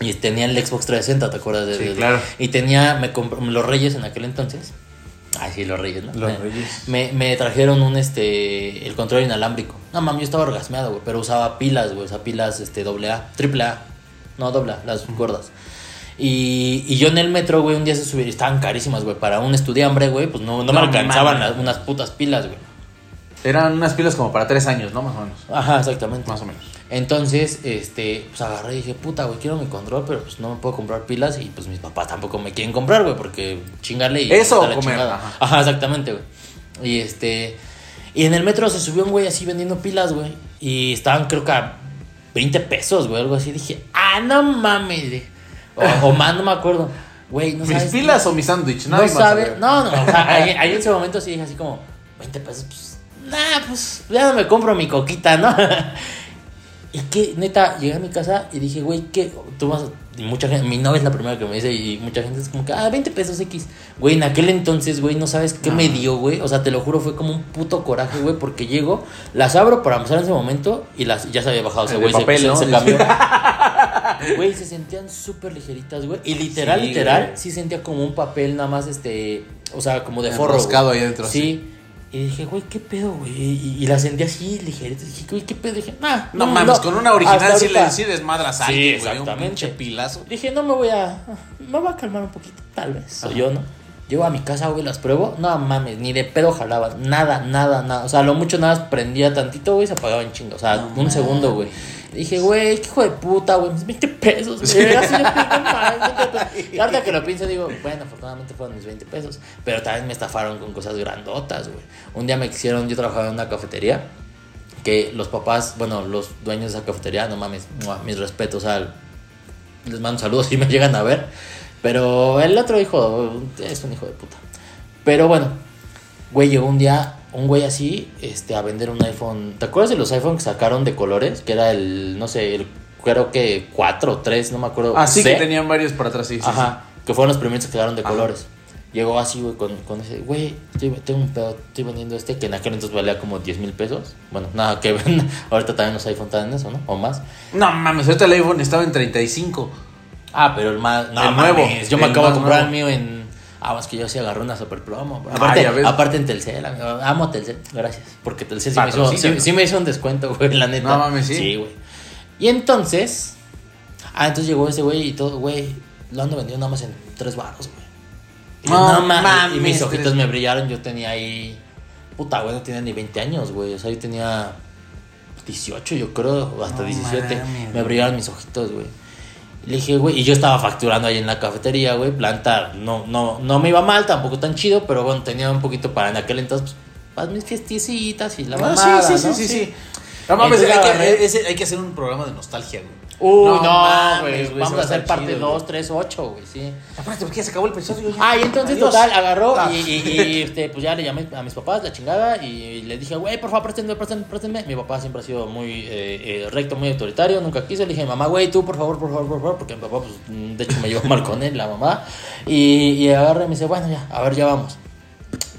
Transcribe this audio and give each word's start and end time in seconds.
y 0.00 0.14
tenía 0.14 0.46
el 0.46 0.56
Xbox 0.56 0.86
360, 0.86 1.30
¿te 1.30 1.36
acuerdas? 1.36 1.66
De, 1.66 1.76
Sí, 1.78 1.84
de- 1.84 1.94
claro. 1.94 2.20
Y 2.38 2.48
tenía, 2.48 2.94
me 2.96 3.12
compré, 3.12 3.40
los 3.40 3.64
Reyes 3.66 3.94
en 3.94 4.04
aquel 4.04 4.24
entonces. 4.24 4.72
Ay, 5.38 5.50
sí, 5.54 5.64
los 5.64 5.78
Reyes, 5.80 6.04
¿no? 6.04 6.12
Los 6.14 6.30
me, 6.32 6.36
Reyes. 6.38 6.88
Me, 6.88 7.12
me 7.12 7.36
trajeron 7.36 7.80
un, 7.82 7.96
este, 7.96 8.86
el 8.86 8.94
control 8.94 9.22
inalámbrico. 9.22 9.74
No, 9.92 10.00
mami, 10.00 10.18
yo 10.20 10.24
estaba 10.24 10.42
orgasmeado, 10.42 10.90
güey, 10.90 11.02
pero 11.04 11.20
usaba 11.20 11.58
pilas, 11.58 11.92
güey, 11.94 12.04
usaba 12.06 12.22
pilas, 12.24 12.60
este, 12.60 12.84
doble 12.84 13.10
A, 13.10 13.30
triple 13.36 13.64
A. 13.64 13.82
No, 14.38 14.50
doble 14.50 14.72
A, 14.72 14.82
las 14.84 15.06
gordas. 15.06 15.50
Y, 16.18 16.84
y 16.86 16.96
yo 16.98 17.08
en 17.08 17.18
el 17.18 17.30
metro, 17.30 17.62
güey, 17.62 17.76
un 17.76 17.84
día 17.84 17.94
se 17.94 18.04
subieron, 18.04 18.28
estaban 18.30 18.60
carísimas, 18.60 19.04
güey, 19.04 19.16
para 19.16 19.40
un 19.40 19.54
estudiambre, 19.54 20.08
güey, 20.08 20.26
pues 20.26 20.42
no, 20.44 20.62
no 20.62 20.72
me 20.72 20.80
alcanzaban 20.80 21.40
las- 21.40 21.56
unas 21.56 21.78
putas 21.78 22.10
pilas, 22.10 22.46
güey. 22.46 22.58
Eran 23.44 23.72
unas 23.72 23.94
pilas 23.94 24.14
como 24.14 24.30
para 24.32 24.46
tres 24.46 24.66
años, 24.66 24.92
¿no? 24.92 25.02
Más 25.02 25.16
o 25.16 25.20
menos. 25.22 25.38
Ajá, 25.50 25.78
exactamente. 25.80 26.28
Más 26.30 26.40
o 26.42 26.44
menos. 26.44 26.62
Entonces, 26.94 27.60
este, 27.64 28.26
pues 28.28 28.42
agarré 28.42 28.74
y 28.74 28.76
dije, 28.76 28.92
puta, 28.92 29.24
güey, 29.24 29.38
quiero 29.38 29.56
mi 29.56 29.64
control, 29.64 30.04
pero 30.06 30.22
pues 30.22 30.40
no 30.40 30.50
me 30.50 30.60
puedo 30.60 30.76
comprar 30.76 31.06
pilas 31.06 31.38
y 31.40 31.46
pues 31.46 31.66
mis 31.66 31.78
papás 31.78 32.08
tampoco 32.08 32.38
me 32.38 32.52
quieren 32.52 32.70
comprar, 32.70 33.02
güey, 33.02 33.16
porque 33.16 33.62
chingarle 33.80 34.20
y... 34.24 34.30
Eso 34.30 34.60
o 34.60 34.66
la 34.66 34.74
comer, 34.74 35.00
ajá. 35.00 35.32
Ajá, 35.40 35.60
exactamente, 35.60 36.12
güey. 36.12 36.24
Y 36.82 37.00
este, 37.00 37.56
y 38.12 38.26
en 38.26 38.34
el 38.34 38.42
metro 38.42 38.68
se 38.68 38.78
subió 38.78 39.04
un 39.06 39.10
güey 39.10 39.26
así 39.26 39.46
vendiendo 39.46 39.78
pilas, 39.78 40.12
güey, 40.12 40.34
y 40.60 40.92
estaban 40.92 41.28
creo 41.28 41.46
que 41.46 41.52
a 41.52 41.76
20 42.34 42.60
pesos, 42.60 43.08
güey, 43.08 43.22
algo 43.22 43.36
así. 43.36 43.52
Dije, 43.52 43.82
ah, 43.94 44.20
no 44.20 44.42
mames, 44.42 45.08
güey. 45.08 45.22
o, 45.76 46.08
o 46.08 46.12
más, 46.12 46.34
no 46.34 46.42
me 46.42 46.52
acuerdo. 46.52 46.90
Güey, 47.30 47.54
no 47.54 47.64
¿Mis 47.64 47.72
sabes. 47.74 47.90
pilas 47.90 48.26
o 48.26 48.32
mi 48.34 48.42
sándwich? 48.42 48.84
No 48.88 48.98
Nadie 48.98 49.14
más 49.14 49.16
sabe. 49.16 49.46
sabe. 49.46 49.58
No, 49.58 49.84
no, 49.84 50.02
o 50.02 50.04
sea, 50.04 50.28
ahí, 50.28 50.50
ahí 50.50 50.72
en 50.72 50.76
ese 50.76 50.90
momento 50.90 51.22
sí 51.22 51.30
dije 51.30 51.42
así 51.44 51.54
como, 51.54 51.78
20 52.18 52.38
pesos, 52.40 52.64
pues, 52.68 52.98
nah, 53.30 53.66
pues, 53.66 54.04
ya 54.10 54.28
no 54.28 54.34
me 54.34 54.46
compro 54.46 54.74
mi 54.74 54.86
coquita, 54.86 55.38
¿no? 55.38 55.56
Y 56.92 56.98
que, 57.00 57.34
neta, 57.36 57.78
llegué 57.78 57.94
a 57.94 57.98
mi 57.98 58.08
casa 58.08 58.48
y 58.52 58.58
dije, 58.58 58.82
güey, 58.82 59.00
¿qué? 59.12 59.32
Tú 59.58 59.68
vas, 59.68 59.82
y 60.18 60.24
mucha 60.24 60.46
gente, 60.46 60.68
mi 60.68 60.76
novia 60.76 60.98
es 60.98 61.04
la 61.04 61.10
primera 61.10 61.38
que 61.38 61.46
me 61.46 61.54
dice 61.54 61.72
y 61.72 61.96
mucha 61.98 62.22
gente 62.22 62.38
es 62.38 62.50
como 62.50 62.66
que, 62.66 62.72
ah, 62.74 62.90
20 62.90 63.10
pesos 63.12 63.40
X. 63.40 63.66
Güey, 63.98 64.16
en 64.16 64.22
aquel 64.24 64.50
entonces, 64.50 65.00
güey, 65.00 65.14
no 65.14 65.26
sabes 65.26 65.54
qué 65.54 65.70
me 65.70 65.88
dio, 65.88 66.16
güey. 66.18 66.40
O 66.42 66.48
sea, 66.48 66.62
te 66.62 66.70
lo 66.70 66.80
juro, 66.80 67.00
fue 67.00 67.16
como 67.16 67.32
un 67.32 67.42
puto 67.44 67.82
coraje, 67.82 68.18
güey, 68.20 68.36
porque 68.38 68.66
llego, 68.66 69.04
las 69.32 69.56
abro 69.56 69.82
para 69.82 69.96
empezar 69.96 70.18
en 70.18 70.24
ese 70.24 70.32
momento 70.32 70.84
y 70.98 71.06
las, 71.06 71.32
ya 71.32 71.42
se 71.42 71.48
había 71.48 71.62
bajado 71.62 71.86
ese 71.86 71.94
De 71.94 72.00
güey, 72.00 72.12
papel, 72.12 72.38
se, 72.40 72.46
¿no? 72.46 72.56
se 72.56 72.68
cambió. 72.70 72.98
Güey, 74.36 74.54
se 74.54 74.64
sentían 74.64 75.08
súper 75.10 75.52
ligeritas, 75.52 76.06
güey. 76.06 76.20
Y 76.24 76.34
literal, 76.34 76.80
Sí, 76.80 76.86
literal, 76.88 77.22
güey. 77.24 77.36
sí 77.36 77.50
sentía 77.50 77.82
como 77.82 78.04
un 78.04 78.14
papel 78.14 78.54
nada 78.54 78.68
más, 78.68 78.86
este, 78.86 79.44
o 79.74 79.80
sea, 79.80 80.04
como 80.04 80.22
de 80.22 80.30
forro. 80.30 80.52
Enroscado 80.54 80.90
ahí 80.90 81.00
adentro, 81.00 81.26
Sí. 81.26 81.71
Y 82.12 82.24
dije, 82.24 82.44
güey, 82.44 82.62
¿qué 82.62 82.78
pedo, 82.78 83.12
güey? 83.12 83.32
Y, 83.32 83.76
y 83.80 83.86
la 83.86 83.98
sentía 83.98 84.26
así 84.26 84.60
ligerita. 84.60 85.02
Dije, 85.02 85.24
güey, 85.30 85.42
¿qué 85.42 85.54
pedo? 85.54 85.72
Dije, 85.72 85.94
nah, 85.98 86.26
No, 86.34 86.46
mames, 86.46 86.78
con 86.80 86.94
una 86.94 87.14
original 87.14 87.58
sí 87.58 87.68
le 87.68 87.90
sí 87.90 88.04
desmadras 88.04 88.60
a 88.60 88.66
Sí, 88.66 88.72
alguien, 88.72 89.00
güey, 89.00 89.18
Un 89.20 89.38
pinche 89.38 89.68
pilazo. 89.68 90.22
Dije, 90.28 90.50
no 90.50 90.62
me 90.62 90.74
voy 90.74 90.90
a. 90.90 91.24
Me 91.58 91.78
voy 91.78 91.90
a 91.90 91.96
calmar 91.96 92.22
un 92.22 92.30
poquito, 92.30 92.62
tal 92.74 92.92
vez. 92.92 93.10
Soy 93.10 93.34
yo, 93.34 93.50
¿no? 93.50 93.60
Llego 94.10 94.24
a 94.24 94.30
mi 94.30 94.40
casa, 94.40 94.68
güey, 94.68 94.84
las 94.84 94.98
pruebo. 94.98 95.36
No 95.38 95.58
mames, 95.58 95.98
ni 95.98 96.12
de 96.12 96.24
pedo 96.24 96.52
jalaban. 96.52 97.08
Nada, 97.08 97.40
nada, 97.40 97.82
nada. 97.82 98.04
O 98.04 98.10
sea, 98.10 98.22
lo 98.22 98.34
mucho 98.34 98.58
nada 98.58 98.90
prendía 98.90 99.32
tantito, 99.32 99.74
güey, 99.74 99.84
y 99.84 99.86
se 99.86 99.94
apagaba 99.94 100.20
en 100.20 100.32
chingo. 100.32 100.56
O 100.56 100.58
sea, 100.58 100.86
un 100.94 101.10
segundo, 101.10 101.54
güey. 101.54 101.68
Dije, 102.12 102.40
güey, 102.40 102.76
qué 102.80 102.88
hijo 102.88 103.02
de 103.02 103.10
puta, 103.10 103.56
güey. 103.56 103.72
Mis 103.72 103.86
20 103.86 104.08
pesos, 104.08 104.60
güey. 104.60 104.94
Así 104.94 105.12
20 105.12 105.30
pesos. 106.52 106.72
Y 106.72 106.78
ahorita 106.78 107.02
que 107.02 107.12
lo 107.12 107.24
pienso, 107.24 107.46
digo, 107.46 107.68
bueno, 107.82 108.04
afortunadamente 108.04 108.54
fueron 108.54 108.76
mis 108.76 108.84
20 108.84 109.06
pesos. 109.06 109.38
Pero 109.64 109.82
también 109.82 110.06
me 110.06 110.12
estafaron 110.12 110.58
con 110.58 110.72
cosas 110.72 110.96
grandotas, 110.96 111.68
güey. 111.68 111.84
Un 112.14 112.26
día 112.26 112.36
me 112.36 112.50
quisieron, 112.50 112.88
yo 112.88 112.96
trabajaba 112.96 113.28
en 113.28 113.34
una 113.34 113.48
cafetería. 113.48 114.08
Que 114.84 115.12
los 115.14 115.28
papás, 115.28 115.76
bueno, 115.78 116.02
los 116.02 116.30
dueños 116.44 116.72
de 116.72 116.78
esa 116.78 116.86
cafetería, 116.86 117.28
no 117.28 117.36
mames, 117.36 117.66
mis 118.04 118.18
respetos 118.18 118.64
al, 118.64 118.92
les 119.86 120.00
mando 120.00 120.18
saludos 120.18 120.46
si 120.46 120.56
me 120.56 120.66
llegan 120.66 120.94
a 120.94 121.02
ver. 121.02 121.26
Pero 121.82 122.40
el 122.40 122.58
otro 122.58 122.80
hijo 122.80 123.42
es 123.60 123.84
un 123.84 123.92
hijo 123.92 124.06
de 124.06 124.12
puta. 124.12 124.36
Pero 125.04 125.28
bueno, 125.28 125.48
güey, 126.32 126.48
llegó 126.48 126.66
un 126.66 126.78
día 126.78 127.16
un 127.32 127.46
güey 127.46 127.64
así 127.64 128.10
este, 128.20 128.54
a 128.54 128.62
vender 128.62 128.90
un 128.90 129.02
iPhone. 129.02 129.54
¿Te 129.58 129.66
acuerdas 129.66 129.90
de 129.90 129.96
los 129.96 130.12
iPhone 130.12 130.36
que 130.36 130.42
sacaron 130.42 130.84
de 130.84 130.94
colores? 130.94 131.40
Que 131.42 131.52
era 131.52 131.70
el, 131.70 132.18
no 132.18 132.28
sé, 132.28 132.54
el, 132.54 132.66
creo 133.02 133.30
que 133.30 133.68
4 133.72 134.12
o 134.12 134.18
3, 134.18 134.52
no 134.52 134.58
me 134.58 134.66
acuerdo. 134.66 134.94
Ah, 134.96 135.06
sí, 135.06 135.22
C. 135.22 135.32
que 135.32 135.38
tenían 135.38 135.66
varios 135.68 135.92
por 135.92 136.06
atrás, 136.06 136.26
sí, 136.26 136.36
sí. 136.36 136.42
Ajá, 136.44 136.84
que 137.06 137.14
fueron 137.14 137.28
los 137.28 137.38
primeros 137.38 137.66
que 137.66 137.72
quedaron 137.72 137.96
de 137.96 138.02
Ajá. 138.02 138.10
colores. 138.10 138.46
Llegó 138.92 139.18
así, 139.18 139.40
güey, 139.40 139.56
con, 139.56 139.74
con 139.78 140.02
ese, 140.02 140.18
güey, 140.18 140.54
tengo 140.78 141.20
un 141.20 141.28
pedo, 141.30 141.56
estoy 141.68 141.84
vendiendo 141.84 142.14
este, 142.14 142.36
que 142.36 142.44
en 142.44 142.52
aquel 142.52 142.74
entonces 142.74 142.94
valía 142.94 143.18
como 143.18 143.38
10 143.38 143.56
mil 143.56 143.72
pesos. 143.72 144.12
Bueno, 144.30 144.48
nada 144.52 144.80
que 144.80 144.90
ahorita 145.50 145.74
también 145.74 145.94
los 145.94 146.06
iPhone 146.06 146.26
están 146.26 146.48
en 146.48 146.54
eso, 146.54 146.70
¿no? 146.70 146.78
O 146.86 146.96
más. 146.98 147.22
No 147.54 147.72
mames, 147.72 148.06
ahorita 148.06 148.26
el 148.26 148.32
iPhone 148.32 148.60
estaba 148.60 148.84
en 148.84 148.92
35. 148.92 149.70
Ah, 150.34 150.52
pero 150.54 150.70
el 150.70 150.78
más. 150.78 151.10
No, 151.12 151.26
El 151.26 151.36
nuevo, 151.36 151.68
Yo 151.88 151.96
me 151.96 152.06
acabo 152.06 152.28
de 152.28 152.34
comprar 152.34 152.64
el 152.64 152.70
mío 152.70 152.88
en. 152.88 153.21
Ah, 153.64 153.76
es 153.78 153.86
que 153.86 153.96
yo 153.96 154.08
sí 154.08 154.18
agarré 154.18 154.40
una 154.40 154.56
super 154.56 154.82
promo. 154.82 155.24
Aparte, 155.32 155.66
aparte 155.84 156.16
en 156.16 156.26
Telcel, 156.26 156.64
amigo. 156.66 156.84
Amo 157.02 157.30
Telcel. 157.30 157.58
Gracias. 157.72 158.02
Porque 158.24 158.44
Telcel 158.44 158.72
sí 158.72 158.80
me, 158.80 158.88
hizo, 158.88 158.96
sí, 158.96 159.02
Patrocínanos. 159.04 159.42
sí 159.44 159.52
me 159.52 159.62
hizo 159.62 159.78
un 159.78 159.84
descuento, 159.84 160.34
güey, 160.34 160.52
la 160.54 160.66
neta. 160.66 160.88
No 160.88 160.98
mames, 160.98 161.26
sí. 161.26 161.36
Sí, 161.36 161.56
güey. 161.56 161.70
Y 162.38 162.48
entonces. 162.48 163.34
Ah, 164.14 164.26
entonces 164.26 164.46
llegó 164.48 164.68
ese 164.68 164.82
güey 164.82 165.08
y 165.08 165.12
todo, 165.12 165.38
güey. 165.38 165.68
Lo 166.10 166.22
ando 166.24 166.36
vendiendo 166.36 166.58
nada 166.66 166.70
más 166.72 166.82
en 166.82 166.92
tres 167.16 167.36
baros, 167.36 167.68
güey. 167.68 167.82
Y 168.64 168.68
yo, 168.68 168.74
No 168.74 169.00
mames. 169.06 169.22
mames, 169.22 169.56
Y 169.56 169.60
mis 169.60 169.80
ojitos 169.82 170.04
tres- 170.06 170.14
me 170.16 170.26
brillaron. 170.26 170.68
Yo 170.68 170.80
tenía 170.80 171.10
ahí. 171.10 171.58
Puta, 172.16 172.42
güey, 172.42 172.54
no 172.54 172.62
tenía 172.62 172.80
ni 172.80 172.92
20 172.92 173.20
años, 173.20 173.52
güey. 173.52 173.74
O 173.74 173.78
sea, 173.78 173.90
yo 173.90 173.98
tenía 173.98 174.52
18, 175.46 175.94
yo 175.96 176.12
creo, 176.12 176.62
hasta 176.64 176.82
No 176.82 176.86
17. 176.88 177.36
mames, 177.36 177.74
me 177.74 177.82
brillaron 177.82 178.16
mis 178.16 178.28
ojitos, 178.28 178.70
güey. 178.72 178.86
Y 179.66 179.70
Le 179.70 179.76
dije, 179.76 179.96
güey, 179.96 180.18
y 180.18 180.24
yo 180.24 180.32
estaba 180.32 180.58
facturando 180.58 181.06
ahí 181.08 181.18
en 181.18 181.26
la 181.26 181.38
cafetería, 181.38 181.94
güey, 181.94 182.10
planta, 182.10 182.72
no, 182.74 183.04
no, 183.06 183.38
no 183.40 183.58
me 183.60 183.68
iba 183.68 183.80
mal, 183.82 184.06
tampoco 184.06 184.38
tan 184.38 184.54
chido, 184.54 184.86
pero 184.86 185.04
bueno, 185.04 185.22
tenía 185.22 185.50
un 185.50 185.60
poquito 185.60 185.92
para 185.94 186.10
en 186.10 186.16
aquel 186.16 186.40
entonces, 186.40 186.70
pues, 186.70 187.14
para 187.14 187.30
mis 187.30 187.44
fiestecitas 187.44 188.38
y 188.38 188.44
la 188.46 188.56
Ah, 188.56 188.60
mamada, 188.60 189.02
sí, 189.02 189.18
sí, 189.18 189.34
sí, 189.34 189.34
sí, 189.34 189.48
sí. 189.48 189.74
No 190.28 190.36
mames, 190.36 190.60
hay 190.62 191.54
que 191.54 191.64
hacer 191.64 191.78
un 191.78 191.94
programa 191.94 192.24
de 192.24 192.32
nostalgia, 192.32 192.80
güey. 192.80 192.92
Uy, 193.22 193.44
No 193.44 193.62
no, 193.62 194.20
güey. 194.22 194.46
Vamos 194.54 194.74
va 194.76 194.82
a 194.82 194.84
hacer 194.84 195.04
parte 195.04 195.26
chido, 195.34 195.38
2, 195.52 195.66
3, 195.66 195.90
8, 195.90 196.30
güey, 196.32 196.44
sí. 196.44 196.72
Aparte, 196.98 197.24
porque 197.24 197.36
ya 197.38 197.44
se 197.44 197.50
acabó 197.50 197.66
el 197.66 197.72
episodio. 197.72 198.10
ya. 198.10 198.16
Ah, 198.18 198.36
y 198.36 198.42
entonces, 198.42 198.76
Adiós. 198.76 198.90
total, 198.90 199.12
agarró 199.12 199.54
Ah. 199.56 199.70
y, 199.72 199.76
y- 199.76 200.20
y, 200.38 200.42
este, 200.42 200.68
pues 200.68 200.82
ya 200.82 200.94
le 200.94 201.04
llamé 201.04 201.26
a 201.34 201.42
mis 201.42 201.54
papás, 201.54 201.82
la 201.84 201.92
chingada, 201.92 202.42
y 202.44 202.82
le 202.82 202.98
dije, 202.98 203.14
güey, 203.16 203.40
por 203.40 203.50
favor, 203.50 203.62
préstenme, 203.62 203.94
préstenme, 203.96 204.24
préstenme. 204.24 204.64
Mi 204.66 204.74
papá 204.76 205.00
siempre 205.00 205.22
ha 205.22 205.24
sido 205.24 205.46
muy 205.46 205.70
eh, 205.88 206.44
eh, 206.46 206.48
recto, 206.50 206.74
muy 206.76 206.90
autoritario, 206.90 207.40
nunca 207.40 207.66
quiso. 207.66 207.82
Le 207.84 207.90
dije, 207.90 208.04
mamá, 208.04 208.26
güey, 208.26 208.50
tú, 208.50 208.64
por 208.64 208.76
favor, 208.76 208.98
por 208.98 209.10
favor, 209.10 209.28
por 209.28 209.40
favor, 209.40 209.56
porque 209.58 209.76
mi 209.76 209.82
papá, 209.82 209.98
pues, 210.00 210.12
de 210.58 210.64
hecho, 210.64 210.76
me 210.80 210.88
llevó 210.88 211.04
mal 211.08 211.22
con 211.22 211.42
él, 211.42 211.56
la 211.56 211.68
mamá. 211.68 212.04
Y, 212.46 212.90
y 213.04 213.08
agarra 213.10 213.44
y 213.44 213.48
me 213.48 213.54
dice, 213.54 213.66
bueno, 213.66 213.88
ya, 213.88 214.06
a 214.10 214.20
ver, 214.22 214.34
ya 214.34 214.46
vamos. 214.46 214.76